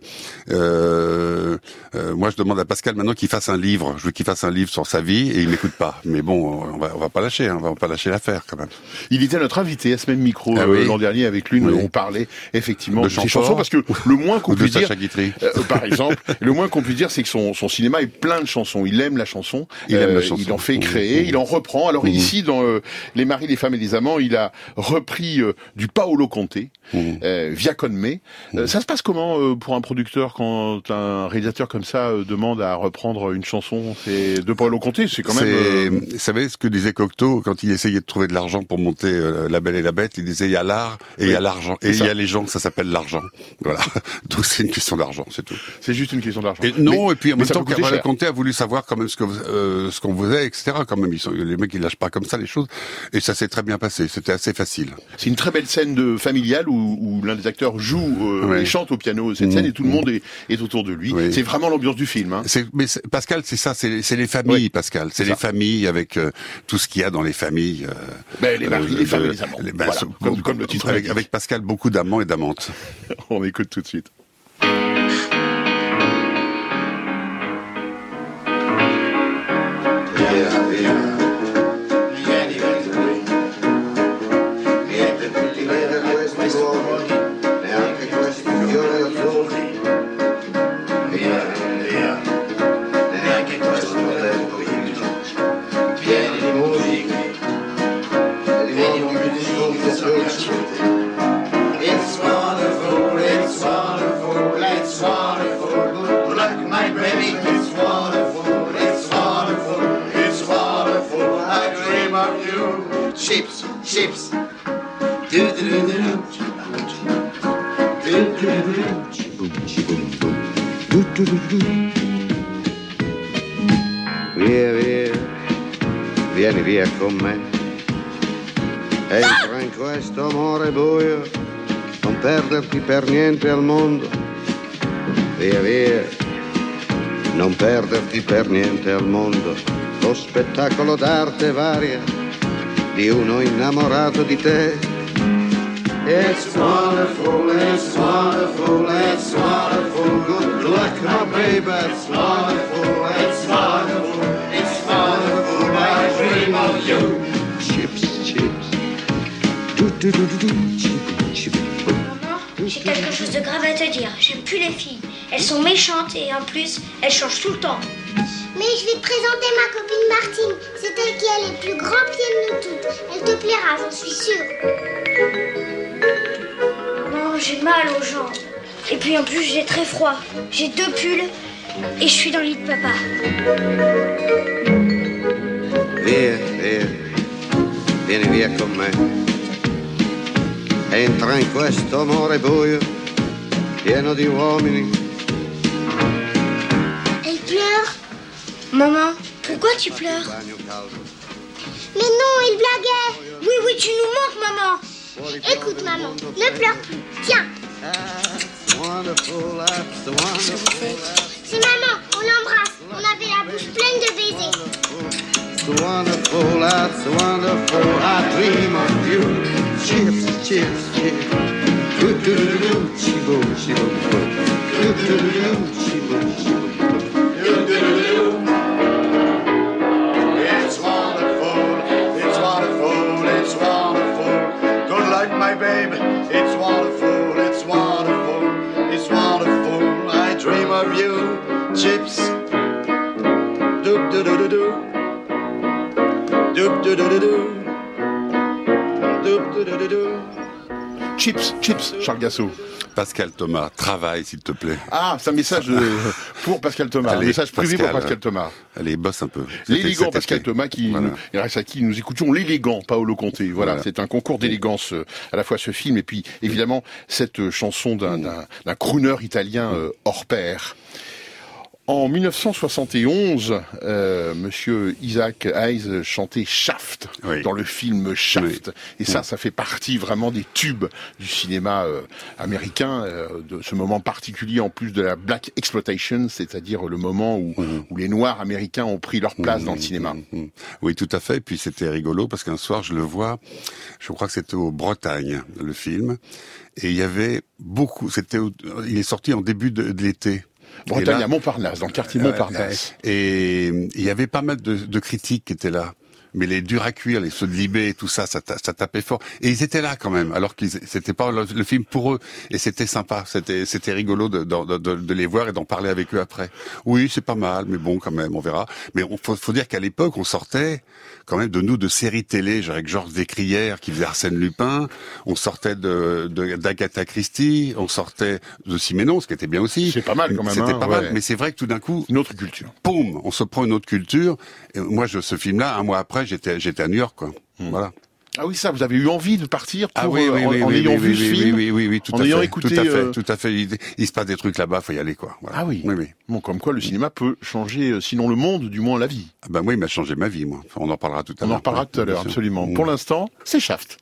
[0.50, 3.94] euh, moi, je demande à Pascal maintenant qu'il fasse un livre.
[3.98, 6.00] Je veux qu'il fasse un livre sur sa vie et il m'écoute pas.
[6.04, 7.48] Mais bon, on va, on va pas lâcher.
[7.48, 8.68] hein, on va pas lâcher l'affaire quand même.
[9.10, 10.84] Il était notre invité à ce même micro Ah oui.
[10.86, 11.60] l'an dernier avec lui.
[11.60, 11.74] Oui.
[11.82, 14.88] On parlait effectivement De de, ses chansons parce que le moins qu'on de puisse dire,
[14.88, 15.32] Sacha Guitry.
[15.42, 18.40] euh, par exemple, le moins qu'on puisse dire, c'est que son, son cinéma est plein
[18.40, 18.84] de chansons.
[18.86, 19.66] Il aime la chanson.
[19.88, 20.42] Il aime la Euh, chanson.
[20.46, 21.22] Il en fait Mmh, créer.
[21.22, 21.26] mmh.
[21.28, 21.88] Il en reprend.
[21.88, 22.08] Alors Mmh.
[22.08, 22.80] ici, dans euh,
[23.14, 26.56] Les maris, les femmes et les amants, il a repris euh, du Paolo Conte
[26.94, 28.16] euh, via Conme.
[28.54, 32.24] Euh, ça se passe comment euh, pour un producteur quand un réalisateur comme ça euh,
[32.24, 33.94] demande à reprendre une chanson?
[34.06, 35.44] De Paolo Conte, c'est quand même.
[35.46, 38.78] Euh, Vous savez ce que disait Cocteau quand il essayait de trouver de l'argent pour
[38.78, 40.12] monter euh, La Belle et la Bête?
[40.18, 41.76] Il disait il y a l'art et il y a l'argent.
[41.82, 43.22] Et il y a les gens, ça s'appelle l'argent.
[43.60, 43.80] Voilà.
[44.30, 45.54] Donc c'est une question d'argent, c'est tout.
[45.80, 46.62] C'est juste une question d'argent.
[46.78, 48.02] Non, Mais- et puis en même temps, cher.
[48.02, 50.72] Conté a voulu savoir quand même ce que euh, ce qu'on faisait, etc.
[50.86, 52.66] Quand même, ils sont, les mecs ils lâchent pas comme ça les choses.
[53.12, 54.08] Et ça s'est très bien passé.
[54.08, 54.90] C'était assez facile.
[55.16, 58.00] C'est une très belle scène de familiale où, où l'un des acteurs joue
[58.42, 58.62] euh, Ouais.
[58.62, 59.92] et chante au piano cette Mmh, scène et tout le mmh.
[59.92, 61.12] monde est, est autour de lui.
[61.12, 61.32] Oui.
[61.32, 62.32] C'est vraiment l'ambiance du film.
[62.32, 62.42] Hein.
[62.72, 65.08] Mais Pascal, c'est ça, c'est, les familles, Pascal.
[65.12, 65.36] C'est les ça.
[65.36, 66.30] familles avec euh,
[66.66, 67.86] tout ce qu'il y a dans les familles.
[67.88, 67.92] euh,
[68.40, 69.58] Ben, les maris, euh, les et les amants.
[69.62, 72.70] les- ben, Voilà, comme- comme le titre avec, avec Pascal, beaucoup d'amants et d'amantes.
[73.30, 74.10] On écoute tout de suite.
[80.82, 81.21] Via,
[126.82, 127.40] via con me.
[129.08, 131.22] Entra in questo amore buio,
[132.02, 134.08] non perderti per niente al mondo.
[135.36, 136.04] Via, via,
[137.34, 139.54] non perderti per niente al mondo.
[140.00, 142.00] Lo spettacolo d'arte varia
[142.94, 144.90] di uno innamorato di te.
[146.04, 150.24] It's wonderful, it's wonderful, it's wonderful.
[150.26, 151.70] Good luck, my baby.
[151.70, 153.01] It's wonderful,
[156.28, 156.98] dream of you.
[157.60, 158.42] Chips, chips.
[162.64, 164.10] J'ai quelque chose de grave à te dire.
[164.20, 165.00] J'aime plus les filles.
[165.32, 167.80] Elles sont méchantes et en plus, elles changent tout le temps.
[168.56, 170.54] Mais je vais te présenter ma copine Martine.
[170.80, 172.86] C'est elle qui a les plus grands pieds de nous toutes.
[173.12, 174.44] Elle te plaira, j'en suis sûre.
[177.12, 178.36] Non, j'ai mal aux jambes.
[178.90, 180.14] Et puis en plus, j'ai très froid.
[180.50, 181.24] J'ai deux pulls
[182.00, 182.92] Et je suis dans le lit de papa.
[186.12, 186.84] Via, via,
[188.04, 188.90] vieni via con me.
[190.90, 192.78] Entra in questo amore buio,
[193.82, 194.90] pieno di uomini.
[197.22, 197.88] Elle pleure.
[198.72, 200.26] Maman, pourquoi tu pleures?
[201.94, 203.38] Mais non, il blaguait.
[203.40, 204.80] Oui, oui, tu nous manques, maman.
[205.50, 207.02] Écoute, maman, ne pleure plus.
[207.22, 207.46] Tiens,
[208.78, 209.64] wonderful,
[211.42, 212.74] c'est maman, on l'embrasse.
[212.90, 214.81] On avait la bouche pleine de baisers.
[215.76, 217.88] The wonderful, that's wonderful.
[218.02, 219.22] I dream of you.
[219.84, 221.26] Chips, chips, chips.
[222.00, 223.86] Do do do do, chibo, chibo,
[224.72, 225.50] do do do do,
[225.82, 226.68] chibo, chibo,
[227.44, 228.62] do do do do.
[230.38, 231.62] It's wonderful,
[232.18, 234.34] it's wonderful, it's wonderful.
[234.88, 235.92] Good luck, my babe.
[236.30, 238.42] It's wonderful, it's wonderful,
[238.92, 240.10] it's wonderful.
[240.10, 241.38] I dream of you,
[241.74, 242.16] chips.
[243.84, 244.61] Do do do do do.
[251.16, 252.50] Chips, chips, Charles Gassot.
[252.96, 254.76] Pascal Thomas, travaille s'il te plaît.
[254.90, 255.80] Ah, c'est un message euh,
[256.44, 258.00] pour Pascal Thomas, un message privé pour Pascal.
[258.02, 258.50] Pascal Thomas.
[258.76, 259.44] Allez, bosse un peu.
[259.68, 260.42] L'élégant Pascal.
[260.42, 261.08] Thomas qui, Voilà.
[261.08, 263.40] nous, grâce à qui nous écoutions l'élégant Paolo Conte.
[263.40, 263.82] Voilà, Voilà.
[263.82, 267.50] c'est un concours d'élégance euh, à la fois ce film et puis évidemment cette euh,
[267.50, 269.72] chanson d'un crooner italien
[270.04, 270.76] hors pair.
[271.88, 277.08] En 1971, euh, Monsieur Isaac Hayes chantait Shaft
[277.42, 278.70] dans le film Shaft,
[279.00, 279.24] et ça, Oui.
[279.24, 280.84] ça fait partie vraiment des tubes
[281.18, 282.02] du cinéma euh,
[282.38, 287.36] américain, euh, de ce moment particulier en plus de la black exploitation, c'est-à-dire le moment
[287.36, 287.52] où,
[287.90, 290.14] où les Noirs américains ont pris leur place dans le cinéma.
[290.30, 290.44] Mm.
[290.82, 291.38] Oui, tout à fait.
[291.38, 293.40] Et puis c'était rigolo parce qu'un soir, je le vois,
[293.98, 296.16] je crois que c'était au Bretagne, le film,
[296.76, 298.08] et il y avait beaucoup.
[298.08, 298.38] C'était,
[298.86, 300.44] il est sorti en début de, de l'été.
[300.86, 302.94] Bretagne Et là- à Montparnasse, dans le quartier Ouais, Montparnasse.
[303.04, 305.94] Et il y avait pas mal de, de critiques qui étaient là.
[306.34, 308.72] Mais les durs à cuire, les ceux de Libé et tout ça, ça, ta- ça
[308.72, 309.18] tapait fort.
[309.42, 312.20] Et ils étaient là quand même, alors qu'ils c'était pas le, le film pour eux.
[312.48, 315.90] Et c'était sympa, c'était c'était rigolo de, de, de, de les voir et d'en parler
[315.90, 316.48] avec eux après.
[316.86, 318.64] Oui, c'est pas mal, mais bon quand même, on verra.
[318.94, 320.82] Mais on faut, faut dire qu'à l'époque, on sortait
[321.26, 324.88] quand même de nous de séries télé, genre avec Georges Descrières qui faisait Arsène Lupin,
[325.26, 329.90] on sortait de d'Agatha Christie, on sortait de Siménon, ce qui était bien aussi.
[329.92, 331.00] C'est pas mal quand même, C'était hein, pas ouais.
[331.02, 332.72] mal, mais c'est vrai que tout d'un coup, une autre culture.
[332.84, 334.36] Boum, on se prend une autre culture.
[334.74, 337.32] Et moi, je, ce film-là, un mois après, j'étais, j'étais à New York, quoi.
[337.58, 337.92] Voilà.
[338.38, 340.50] Ah oui, ça, vous avez eu envie de partir pour, Ah oui, oui, euh, en,
[340.50, 342.20] oui, en oui, ayant oui, vu oui, ce oui, film, oui, oui, oui, tout en
[342.20, 342.68] à ayant fait, écouté.
[342.74, 343.52] tout à fait, euh, tout à fait.
[343.54, 345.36] Il, il se passe des trucs là-bas, faut y aller, quoi.
[345.42, 345.58] Voilà.
[345.60, 345.82] Ah oui.
[345.84, 346.06] Oui, oui.
[346.28, 349.26] Bon, comme quoi le cinéma peut changer, euh, sinon le monde, du moins la vie.
[349.42, 350.62] Ah ben moi, il m'a changé ma vie, moi.
[350.76, 351.56] On en parlera tout à On l'heure.
[351.56, 352.66] en reparlera tout à l'heure, absolument.
[352.66, 352.74] Mm.
[352.74, 353.98] Pour l'instant, c'est Shaft.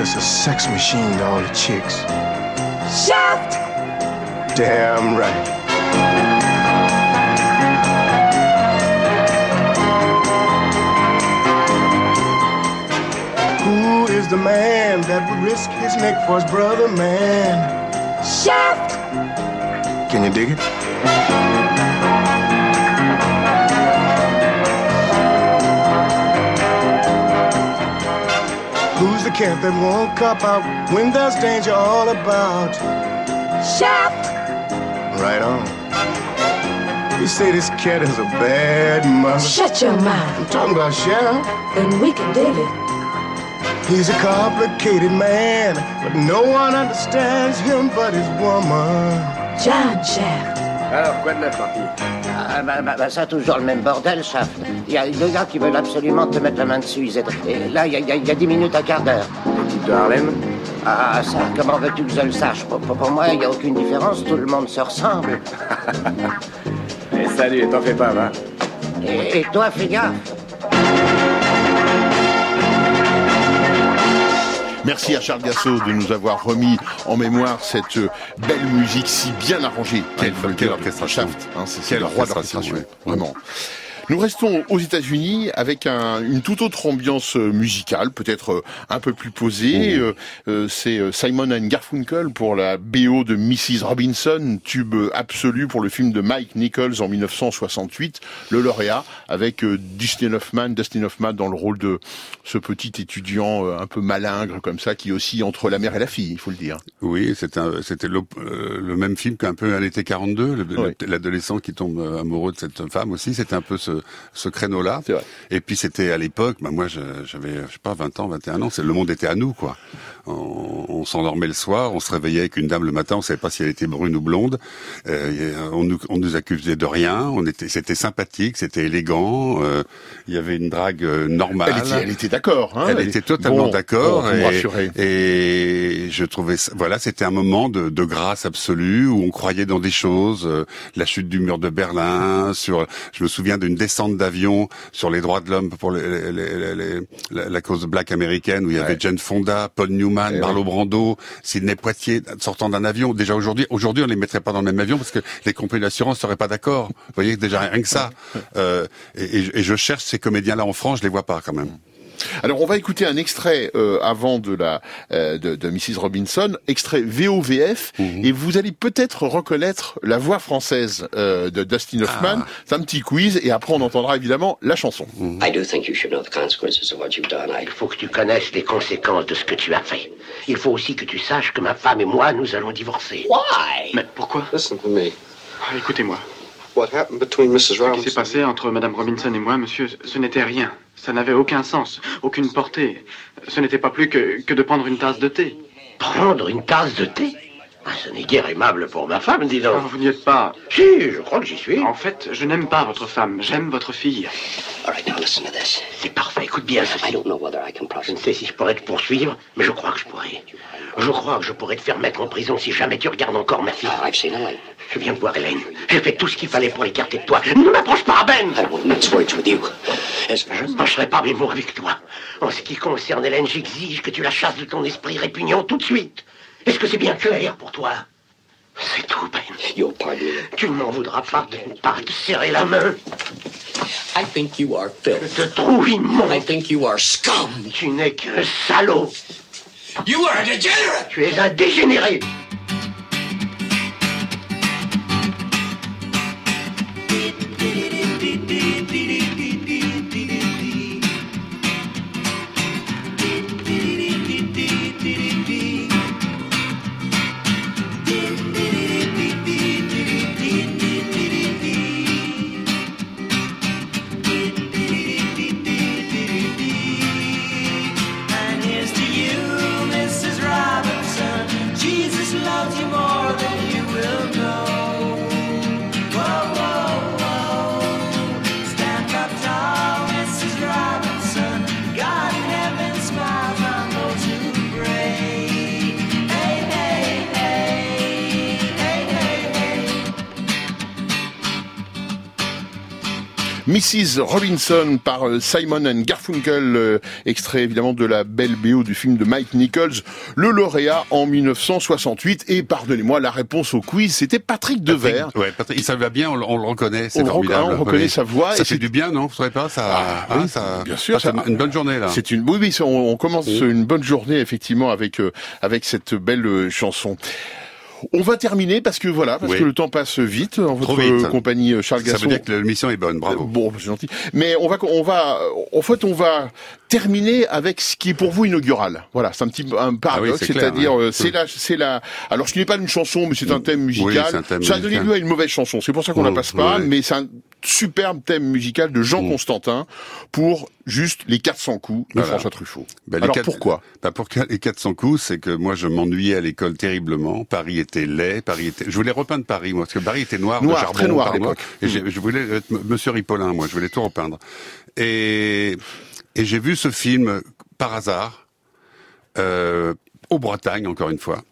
[0.00, 2.00] Dick a sex machine to all the chicks?
[3.04, 3.52] Shaft!
[4.56, 5.46] Damn right.
[13.60, 17.58] Who is the man that would risk his neck for his brother, man?
[18.24, 18.96] Shaft!
[20.10, 20.79] Can you dig it?
[29.30, 30.62] The cat that won't cop out
[30.92, 32.74] when there's danger all about?
[33.78, 34.26] Shaft!
[35.20, 35.66] Right on.
[37.20, 39.40] You say this cat is a bad mother.
[39.40, 40.38] Shut your mouth.
[40.38, 41.46] I'm talking about Shaft.
[41.74, 42.72] Then we can dig it.
[43.90, 49.20] He's a complicated man, but no one understands him but his woman.
[49.62, 50.58] John Shaft.
[50.92, 52.19] Alors, quoi de neuf,
[52.62, 54.50] Marty Ah, bah, bah, bah, ça, toujours le même bordel, Shaft.
[54.88, 57.00] Il y a deux gars qui veulent absolument te mettre la main dessus.
[57.06, 58.74] Ils étaient- Et là, il y a, il y a- il y a dix minutes,
[58.74, 59.26] un quart d'heure.
[59.86, 60.30] De Harlem
[60.86, 62.64] Ah, ça, comment veux-tu que je le sache?
[62.64, 64.24] Pour, pour- pour moi, il n'y a aucune différence.
[64.24, 65.40] Tout le monde se ressemble.
[67.12, 68.30] Eh, salut, t'en fais pas, va.
[69.06, 70.12] Et, et toi, fais gaffe.
[74.84, 76.76] Merci à Charles Gassot de nous avoir remis
[77.06, 78.08] en mémoire cette euh,
[78.38, 80.02] belle musique si bien arrangée.
[80.16, 80.72] Quelle dire.
[80.72, 81.22] orchestration.
[81.22, 82.74] Shaft, hein, c'est c'est Quelle le roi de orchestration, l'orchestration,
[83.06, 83.16] ouais.
[83.16, 83.34] vraiment.
[84.10, 88.98] Nous restons aux États-Unis avec un- une toute autre ambiance euh, musicale, peut-être euh, un
[88.98, 89.96] peu plus posée.
[89.96, 90.00] Mmh.
[90.00, 90.12] Euh,
[90.48, 93.84] euh, c'est Simon and Garfunkel pour la BO de Mrs.
[93.84, 98.18] Robinson, tube absolu pour le film de Mike Nichols en 1968,
[98.50, 102.00] le lauréat, avec Dustin Hoffman, Dustin Hoffman dans le rôle de
[102.42, 106.08] ce petit étudiant un peu malingre comme ça, qui oscille entre la mère et la
[106.08, 106.78] fille, il faut le dire.
[107.00, 107.60] Oui, c'était
[108.08, 110.94] le même film qu'un peu à l'été 42, le- Oui.
[111.00, 113.34] le- l'adolescent qui tombe amoureux de cette femme aussi.
[113.34, 113.99] C'était un peu ce,
[114.32, 115.00] ce créneau-là.
[115.50, 118.70] Et puis c'était à l'époque, bah moi j'avais, je sais pas, 20 ans, 21 ans.
[118.70, 119.76] C'est le monde était à nous, quoi.
[120.26, 123.38] On, on s'endormait le soir, on se réveillait avec une dame le matin, on savait
[123.38, 124.58] pas si elle était brune ou blonde.
[125.08, 127.22] Euh, on, nous, on nous accusait de rien.
[127.22, 129.62] On était, c'était sympathique, c'était élégant.
[129.62, 129.82] euh,
[130.28, 131.72] Il y avait une drague euh, normale.
[131.74, 132.76] Elle était, elle était d'accord.
[132.76, 134.22] Hein, Elle était totalement Bon, d'accord.
[134.22, 134.50] bon,
[134.96, 139.30] et, et je trouvais, ça- voilà, c'était un moment de, de grâce absolue où on
[139.30, 140.64] croyait dans des choses, euh,
[140.96, 145.20] la chute du mur de Berlin, sur, je me souviens d'une descente d'avion sur les
[145.20, 148.80] droits de l'homme pour les- les- les- les- la, cause black américaine où il y
[148.80, 153.12] avait Jane Fonda, Paul Newman, Eh Marlon Brando, Sidney Poitier sortant d'un avion.
[153.14, 155.82] Déjà aujourd'hui, aujourd'hui on les mettrait pas dans le même avion parce que les compagnies
[155.82, 156.88] d'assurance seraient pas d'accord.
[156.88, 158.10] Vous voyez déjà rien que ça.
[158.56, 161.40] Euh, et, et je- et je cherche ces comédiens-là en France, je les vois pas
[161.44, 161.68] quand même.
[162.42, 164.80] Alors on va écouter un extrait euh, avant de la
[165.12, 168.24] euh, de, de Mrs Robinson, extrait VOVF, Mhm.
[168.24, 172.42] et vous allez peut-être reconnaître la voix française euh, de Dustin Hoffman.
[172.66, 175.06] C'est un petit quiz, et après on entendra évidemment la chanson.
[175.42, 177.50] I do think you should know the consequences of what you've done.
[177.62, 180.12] Il faut que tu connaisses les conséquences de ce que tu as fait.
[180.48, 183.26] Il faut aussi que tu saches que ma femme et moi, nous allons divorcer.
[183.28, 183.90] Why?
[183.94, 184.46] Mais pourquoi?
[184.52, 185.10] Listen to me.
[185.62, 186.18] Ah, Écoutez-moi.
[186.76, 187.58] What happened between Mrs.
[187.60, 188.02] Ce qui Robinson?
[188.04, 190.72] s'est passé entre Madame Robinson et moi, monsieur, ce n'était rien.
[191.02, 193.04] Ça n'avait aucun sens, aucune portée.
[193.48, 195.56] Ce n'était pas plus que, que de prendre une tasse de thé.
[195.98, 197.34] Prendre une tasse de thé
[197.86, 199.76] ah, Ce n'est guère aimable pour ma femme, dis donc.
[199.78, 200.52] Ah, vous n'y êtes pas.
[200.68, 201.78] Si, je crois que j'y suis.
[201.80, 204.28] En fait, je n'aime pas votre femme, j'aime votre fille.
[204.86, 205.80] All right, now listen to this.
[205.98, 206.12] C'est
[206.70, 207.08] bien ceci.
[207.08, 209.64] I don't know whether I can Je ne sais si je pourrais te poursuivre, mais
[209.64, 210.42] je crois que je pourrais.
[210.96, 213.62] Je crois que je pourrais te faire mettre en prison si jamais tu regardes encore
[213.62, 213.90] ma fille.
[214.04, 214.56] I've seen Helen.
[214.92, 215.60] Je viens de voir Hélène.
[215.88, 217.40] J'ai fait tout ce qu'il fallait pour l'écarter de toi.
[217.56, 218.52] Ne m'approche pas, Ben.
[220.28, 221.98] Je ne mâcherai pas mes mots avec toi.
[222.40, 225.76] En ce qui concerne Hélène, j'exige que tu la chasses de ton esprit répugnant tout
[225.76, 226.24] de suite.
[226.66, 227.92] Est-ce que c'est bien clair pour toi?
[228.76, 229.40] C'est tout, Ben.
[229.76, 230.56] Me.
[230.56, 232.94] Tu ne m'en voudras pas de ne pas te serrer la main.
[234.16, 235.36] I think you are filth.
[235.36, 236.32] Je te trouve immonde.
[236.32, 237.50] I think you are scum.
[237.72, 239.10] Tu n'es qu'un salaud.
[240.06, 241.08] You are a degenerate.
[241.10, 242.20] Tu es un dégénéré.
[293.70, 294.18] Mrs.
[294.20, 299.16] Robinson par euh, Simon and Garfunkel, euh, extrait évidemment de la belle BO du film
[299.16, 299.92] de Mike Nichols,
[300.34, 302.46] le lauréat en 1968.
[302.48, 305.28] Et pardonnez-moi, la réponse au quiz, c'était Patrick Devers.
[305.36, 307.74] Ouais, Patrick, ça va bien, on, le- on le reconnaît, c'est formidable.
[307.74, 308.10] on reconnaît Oui.
[308.10, 310.38] sa voix Ça et fait c'est- du bien, non Vous trouvez pas ça, Ah, hein,
[310.42, 312.08] oui, ça bien sûr, ça, une bonne journée là.
[312.08, 315.30] C'est une, oui, oui, on, on commence une bonne journée effectivement avec euh,
[315.62, 317.16] avec cette belle euh, chanson.
[318.12, 319.58] On va terminer parce que voilà, parce Oui.
[319.58, 321.28] que le temps passe vite en Trop votre vite.
[321.28, 322.24] compagnie euh, Charles Ça Gasson.
[322.24, 323.42] veut dire que l'émission est bonne, bravo.
[323.44, 324.08] Euh, Bon, c'est gentil.
[324.32, 325.38] Mais on va, on va,
[325.72, 326.48] en fait, on va
[326.88, 329.04] terminer avec ce qui est pour vous inaugural.
[329.12, 331.04] Voilà, c'est un petit un paradoxe, Ah oui, clair, c'est-à-dire, ouais.
[331.04, 332.00] euh, c'est la, c'est la.
[332.30, 334.26] Alors, ce n'est pas une chanson, mais c'est un thème musical.
[334.30, 335.80] c'est un thème ça a donné lieu à une mauvaise chanson.
[335.80, 336.78] C'est pour ça qu'on la Oh, passe pas.
[336.78, 337.26] Mais c'est un
[337.66, 339.86] superbe thème musical de Jean Constantin
[340.32, 342.28] pour juste les 400 coups de Voilà.
[342.28, 342.86] François Truffaut.
[343.06, 343.82] Bah, Alors quatre- pourquoi?
[344.02, 347.44] Bah, Pour que- les 400 coups, c'est que moi je m'ennuyais à l'école terriblement.
[347.44, 348.84] Paris était laid, Paris était.
[348.88, 351.28] Je voulais repeindre Paris, moi, parce que Paris était noir, Noir, de charbon, très noir
[351.28, 351.58] à l'époque.
[351.82, 354.38] Et je voulais être Monsieur Ripollin, moi, je voulais tout repeindre.
[354.96, 355.76] Et,
[356.34, 357.42] et j'ai vu ce film
[357.78, 358.46] par hasard
[359.38, 359.94] euh,
[360.28, 361.42] au Bretagne, encore une fois.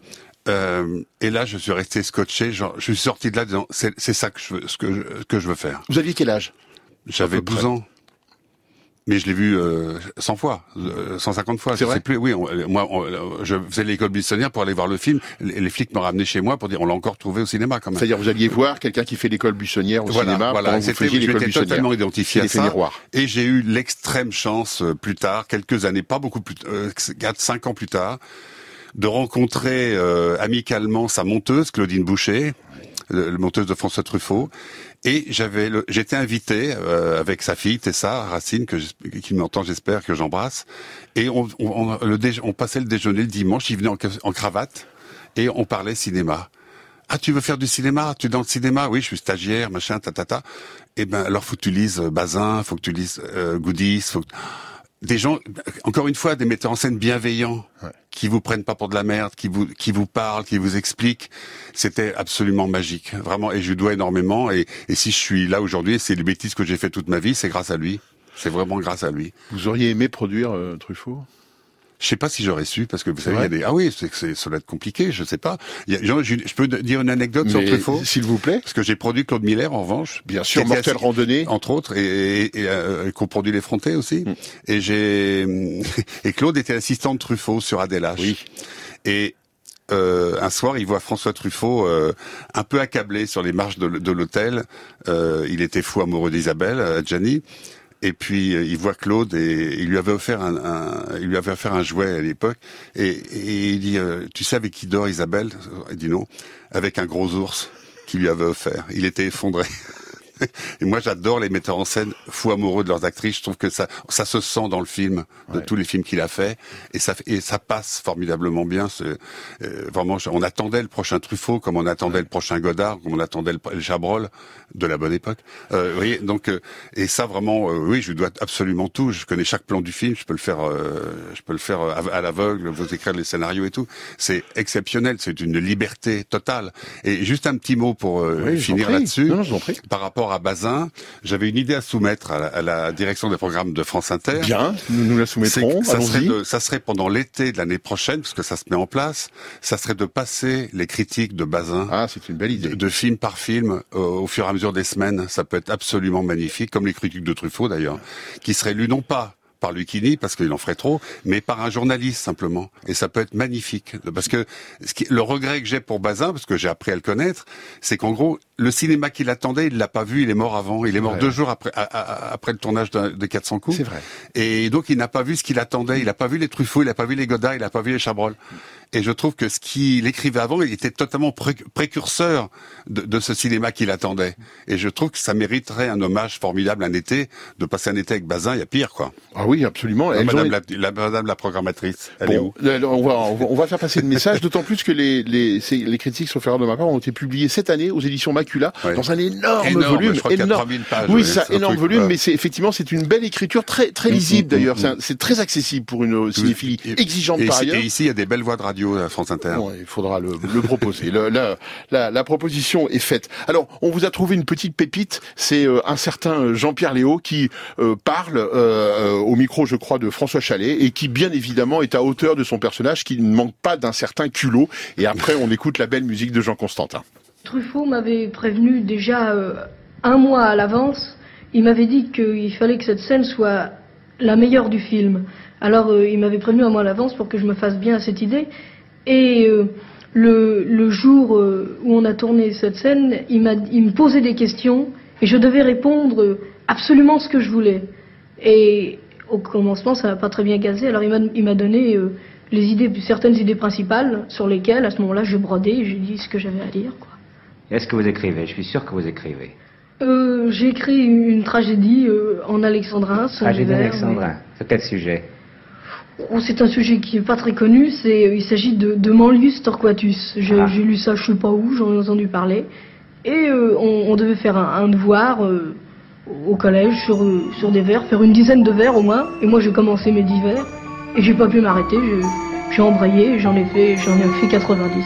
[0.48, 2.52] Euh, et là, je suis resté scotché.
[2.52, 4.92] Genre, je suis sorti de là disant, c'est c'est ça que je veux, ce que
[4.92, 5.82] je, que je veux faire.
[5.88, 6.52] Vous aviez quel âge?
[7.06, 7.66] J'avais À peu 12 près.
[7.66, 7.84] ans.
[9.06, 11.72] Mais je l'ai vu euh, 100 fois, euh, 150 fois.
[11.72, 11.94] C'est je vrai?
[11.94, 12.18] sais plus.
[12.18, 15.18] Oui, on- moi, on- je faisais l'école buissonnière pour aller voir le film.
[15.40, 17.80] Les, les flics me ramenaient chez moi pour dire on l'a encore trouvé au cinéma
[17.80, 17.98] quand même.
[17.98, 20.76] C'est-à-dire, vous alliez voir quelqu'un qui fait l'école buissonnière au Voilà, cinéma voilà.
[20.78, 22.62] vous faisiez je m'étais totalement identifié à ça.
[22.62, 23.00] miroir.
[23.14, 27.40] Et j'ai eu l'extrême chance euh, plus tard, quelques années, pas beaucoup plus, euh, 4,
[27.40, 28.18] 5 ans plus tard,
[28.94, 32.54] de rencontrer euh, amicalement sa monteuse, Claudine Boucher,
[33.10, 34.50] le, le monteuse de François Truffaut.
[35.04, 38.76] Et j'avais, j'étais invité euh, avec sa fille Tessa Racine, que
[39.22, 40.66] qui m'entend, j'espère que j'embrasse.
[41.14, 43.70] Et on, on, on- le on passait le déjeuner le dimanche.
[43.70, 44.88] Il venait en, en cravate
[45.36, 46.50] et on parlait cinéma.
[47.08, 48.14] Ah, tu veux faire du cinéma?
[48.18, 50.42] Tu es dans le cinéma Oui, je suis stagiaire, machin, tatata.
[50.96, 53.58] Eh ben, alors faut que tu lises euh, Bazin, faut que tu lises euh,
[54.02, 54.26] faut que...
[55.02, 55.38] des gens,
[55.84, 57.64] encore une fois, des metteurs en scène bienveillants,
[58.10, 60.76] qui vous prennent pas pour de la merde, qui vous qui vous parlent, qui vous
[60.76, 61.30] expliquent.
[61.72, 63.52] C'était absolument magique, vraiment.
[63.52, 64.50] Et je lui dois énormément.
[64.50, 67.20] Et, et si je suis là aujourd'hui, c'est les bêtises que j'ai fait toute ma
[67.20, 68.00] vie, c'est grâce à lui.
[68.34, 69.32] C'est vraiment grâce à lui.
[69.50, 71.24] Vous auriez aimé produire euh, Truffaut?
[71.98, 73.74] Je sais pas si j'aurais su parce que vous savez, il y a des ah
[73.74, 75.58] oui, c'est c'est ça doit être compliqué, je sais pas.
[75.88, 78.60] Il y a- je, je peux dire une anecdote sur Truffaut, s'il vous plaît.
[78.62, 80.22] parce que j'ai produit Claude Miller en revanche.
[80.24, 81.46] Bien sûr, Mortel Randonnée.
[81.48, 84.24] entre autres, et, et, et, euh, coproduit Les Frontés aussi.
[84.24, 84.34] Mm.
[84.68, 85.42] Et j'ai
[86.24, 88.20] et Claude était assistant de Truffaut sur Adélache.
[88.20, 88.44] Oui.
[89.04, 89.34] Et
[89.90, 92.12] euh, un soir, il voit François Truffaut euh,
[92.54, 94.64] un peu accablé sur les marches de, l'hôtel.
[95.08, 97.42] Euh, il était fou amoureux d'Isabelle, euh, Gianni.
[98.02, 101.52] Et puis euh, il voit Claude et il lui avait offert un, il lui avait
[101.52, 102.58] offert un jouet à l'époque.
[102.94, 105.50] Et, et il dit, euh, tu sais avec qui dort Isabelle?
[105.90, 106.26] Il dit non,
[106.70, 107.70] avec un gros ours
[108.06, 108.84] qu'il lui avait offert.
[108.94, 109.64] Il était effondré.
[110.80, 113.38] Et moi, j'adore les metteurs en scène fous amoureux de leurs actrices.
[113.38, 116.20] Je trouve que ça, ça se sent dans le film, de tous les films qu'il
[116.20, 116.58] a fait,
[116.92, 118.88] et ça, et ça passe formidablement bien.
[118.88, 119.18] C'est,
[119.62, 123.20] euh, vraiment, on attendait le prochain Truffaut, comme on attendait le prochain Godard, comme on
[123.20, 124.28] attendait le, le Chabrol
[124.74, 125.38] de la bonne époque.
[125.72, 126.60] Euh, vous voyez, donc, euh,
[126.94, 129.12] et ça vraiment, euh, oui, je lui dois absolument tout.
[129.12, 130.14] Je connais chaque plan du film.
[130.16, 133.24] Je peux le faire, euh, je peux le faire euh, à l'aveugle, vous écrire les
[133.24, 133.86] scénarios et tout.
[134.18, 135.16] C'est exceptionnel.
[135.18, 136.72] C'est une liberté totale.
[137.04, 139.32] Et juste un petit mot pour euh, Oui, finir là-dessus
[139.88, 140.90] par rapport à Bazin,
[141.22, 144.40] j'avais une idée à soumettre à la, à la direction des programmes de France Inter.
[144.42, 145.82] Bien, nous nous la soumettrons.
[145.82, 146.28] ça serait, Allons-y.
[146.28, 149.28] de- ça serait pendant l'été de l'année prochaine, parce que ça se met en place,
[149.60, 151.88] ça serait de passer les critiques de Bazin.
[151.90, 152.68] Ah, c'est une belle idée.
[152.70, 155.26] De, de film par film, euh, au fur et à mesure des semaines.
[155.28, 157.98] Ça peut être absolument magnifique, comme les critiques de Truffaut d'ailleurs,
[158.42, 161.68] qui seraient lues non pas par Lucchini, parce qu'il en ferait trop, mais par un
[161.68, 162.70] journaliste simplement.
[162.86, 163.96] Et ça peut être magnifique.
[164.14, 164.46] Parce que
[164.86, 167.44] ce qui- le regret que j'ai pour Bazin, parce que j'ai appris à le connaître,
[167.80, 170.84] c'est qu'en gros, le cinéma qu'il attendait, il l'a pas vu, il est mort avant.
[170.84, 171.18] Il est mort Ouais.
[171.20, 173.76] deux jours après, après le tournage de, de 400 coups.
[173.76, 174.02] C'est vrai.
[174.34, 176.00] Et donc, il n'a pas vu ce qu'il attendait.
[176.00, 177.82] Il n'a pas vu les Truffaut, il n'a pas vu les Godard, il n'a pas
[177.82, 178.34] vu les Chabrol.
[178.94, 182.48] Et je trouve que ce qu'il écrivait avant, il était totalement pré- précurseur
[182.88, 184.34] de, de ce cinéma qu'il attendait.
[184.66, 187.28] Et je trouve que ça mériterait un hommage formidable un été,
[187.58, 189.12] de passer un été avec Bazin, il y a pire, quoi.
[189.34, 190.12] Ah oui, absolument.
[190.14, 193.14] Elles madame, ont- la, la- madame la programmatrice, elle est Bon, où alors, on va,
[193.14, 196.28] on va on va faire passer le message, d'autant plus que les, les, les critiques,
[196.28, 198.32] sauf erreur de ma part, ont été publiées cette année aux éditions
[198.84, 198.94] Ouais.
[198.94, 200.14] dans un énorme, Énorme, volume.
[200.14, 200.60] je crois qu'il y a énorme.
[200.62, 203.02] 3000 pages, oui, ouais, ça, c'est un énorme truc, volume, mais c'est effectivement, c'est une
[203.06, 204.76] belle écriture, très, très lisible mm, d'ailleurs.
[204.76, 207.76] mm, C'est un- C'est très accessible pour une cinéphilie exigeante et par ailleurs.
[207.76, 209.54] et ici, il y a des belles voix de radio à France Inter.
[209.56, 211.10] Bon, il faudra le, le proposer.
[211.10, 211.56] Le- la,
[211.90, 213.28] la, la proposition est faite.
[213.46, 215.20] Alors, on vous a trouvé une petite pépite.
[215.36, 219.98] C'est euh, un certain Jean-Pierre Léo qui euh, parle euh, euh, au micro, je crois,
[219.98, 223.34] de François Chalet et qui, bien évidemment, est à hauteur de son personnage, qui ne
[223.34, 224.68] manque pas d'un certain culot.
[224.96, 227.02] Et après, on écoute la belle musique de Jean Constantin.
[227.44, 229.54] Truffaut m'avait prévenu déjà euh,
[230.02, 231.16] un mois à l'avance.
[231.54, 233.70] Il m'avait dit qu'il fallait que cette scène soit
[234.20, 235.24] la meilleure du film.
[235.60, 237.96] Alors euh, il m'avait prévenu un mois à l'avance pour que je me fasse bien
[237.96, 238.48] à cette idée.
[239.06, 239.66] Et euh,
[240.14, 244.88] le, jour où on a tourné cette scène, il, me posait des questions
[245.22, 247.82] et je devais répondre absolument ce que je voulais.
[248.42, 248.98] Et
[249.30, 250.88] au commencement, ça n'a pas très bien gazé.
[250.88, 251.96] Alors il m'a, donné
[252.50, 256.28] les certaines idées principales sur lesquelles, à ce moment-là, je brodais et j'ai dit ce
[256.28, 256.92] que j'avais à dire.
[257.70, 258.46] Est-ce que vous écrivez?
[258.46, 259.50] Je suis sûr que vous écrivez.
[260.00, 263.26] Euh, j'ai écrit une tragédie euh, en alexandrin.
[263.26, 264.34] Tragédie vers, d'Alexandrin.
[264.56, 265.24] C'est quel sujet?
[266.18, 267.90] Mais- Oh, c'est un sujet qui est pas très connu.
[267.90, 270.34] C'est, il s'agit de, de Manlius Torquatus.
[270.36, 270.66] J'ai, Ah.
[270.66, 272.64] j'ai lu ça, je sais pas où, j'en ai entendu parler.
[273.24, 275.74] Et euh, on, on devait faire un, un devoir euh,
[276.46, 279.26] au collège sur, euh, sur des vers, faire une dizaine de vers au moins.
[279.42, 280.66] Et moi, j'ai commencé mes dix vers
[281.16, 281.96] et j'ai pas pu m'arrêter.
[282.70, 285.04] J'ai, embrayé j'en ai fait, j'en ai fait 90.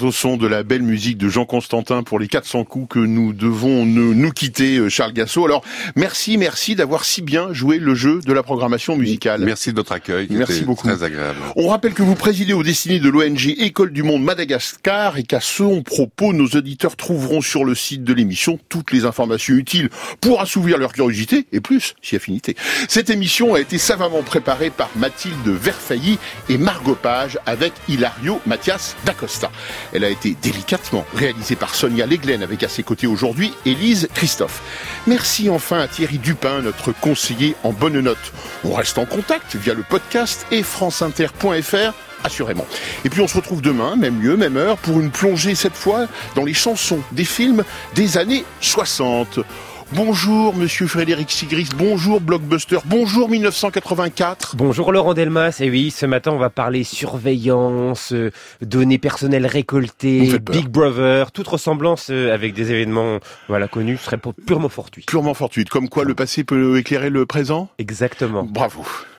[0.00, 2.98] C'est au son de la belle musique de Jean Constantin pour les 400 coups que
[2.98, 5.44] nous devons nous, nous quitter, euh, Charles Gassot.
[5.44, 5.62] Alors,
[5.94, 9.42] merci, merci d'avoir si bien joué le jeu de la programmation musicale.
[9.44, 10.26] Merci de votre accueil.
[10.30, 10.88] Merci beaucoup.
[10.88, 11.38] Très agréable.
[11.54, 15.40] On rappelle que vous présidez aux destinées de l'ONG École du Monde Madagascar et qu'à
[15.40, 19.90] son propos, nos auditeurs trouveront sur le site de l'émission toutes les informations utiles
[20.22, 22.56] pour assouvir leur curiosité et plus, si affinité.
[22.88, 28.96] Cette émission a été savamment préparée par Mathilde Verfailly et Margot Page avec Hilario Mathias
[29.04, 29.50] d'Acosta.
[29.92, 34.62] Elle a été délicatement réalisée par Sonia Leglen avec à ses côtés aujourd'hui Élise Christophe.
[35.06, 38.32] Merci enfin à Thierry Dupin, notre conseiller en bonne note.
[38.64, 42.66] On reste en contact via le podcast et franceinter.fr assurément.
[43.04, 46.06] Et puis on se retrouve demain, même lieu, même heure, pour une plongée cette fois
[46.34, 47.64] dans les chansons des films
[47.94, 49.40] des années 60.
[49.92, 54.54] Bonjour Monsieur Frédéric Sigris, bonjour Blockbuster, bonjour 1984.
[54.56, 58.30] Bonjour Laurent Delmas, et oui, ce matin on va parler surveillance, euh,
[58.60, 60.38] données personnelles récoltées.
[60.38, 63.18] Big Brother, toute ressemblance euh, avec des événements
[63.48, 65.06] voilà connus serait purement fortuite.
[65.06, 67.68] Purement fortuite, comme quoi le passé peut éclairer le présent?
[67.78, 68.44] Exactement.
[68.44, 68.84] Bravo.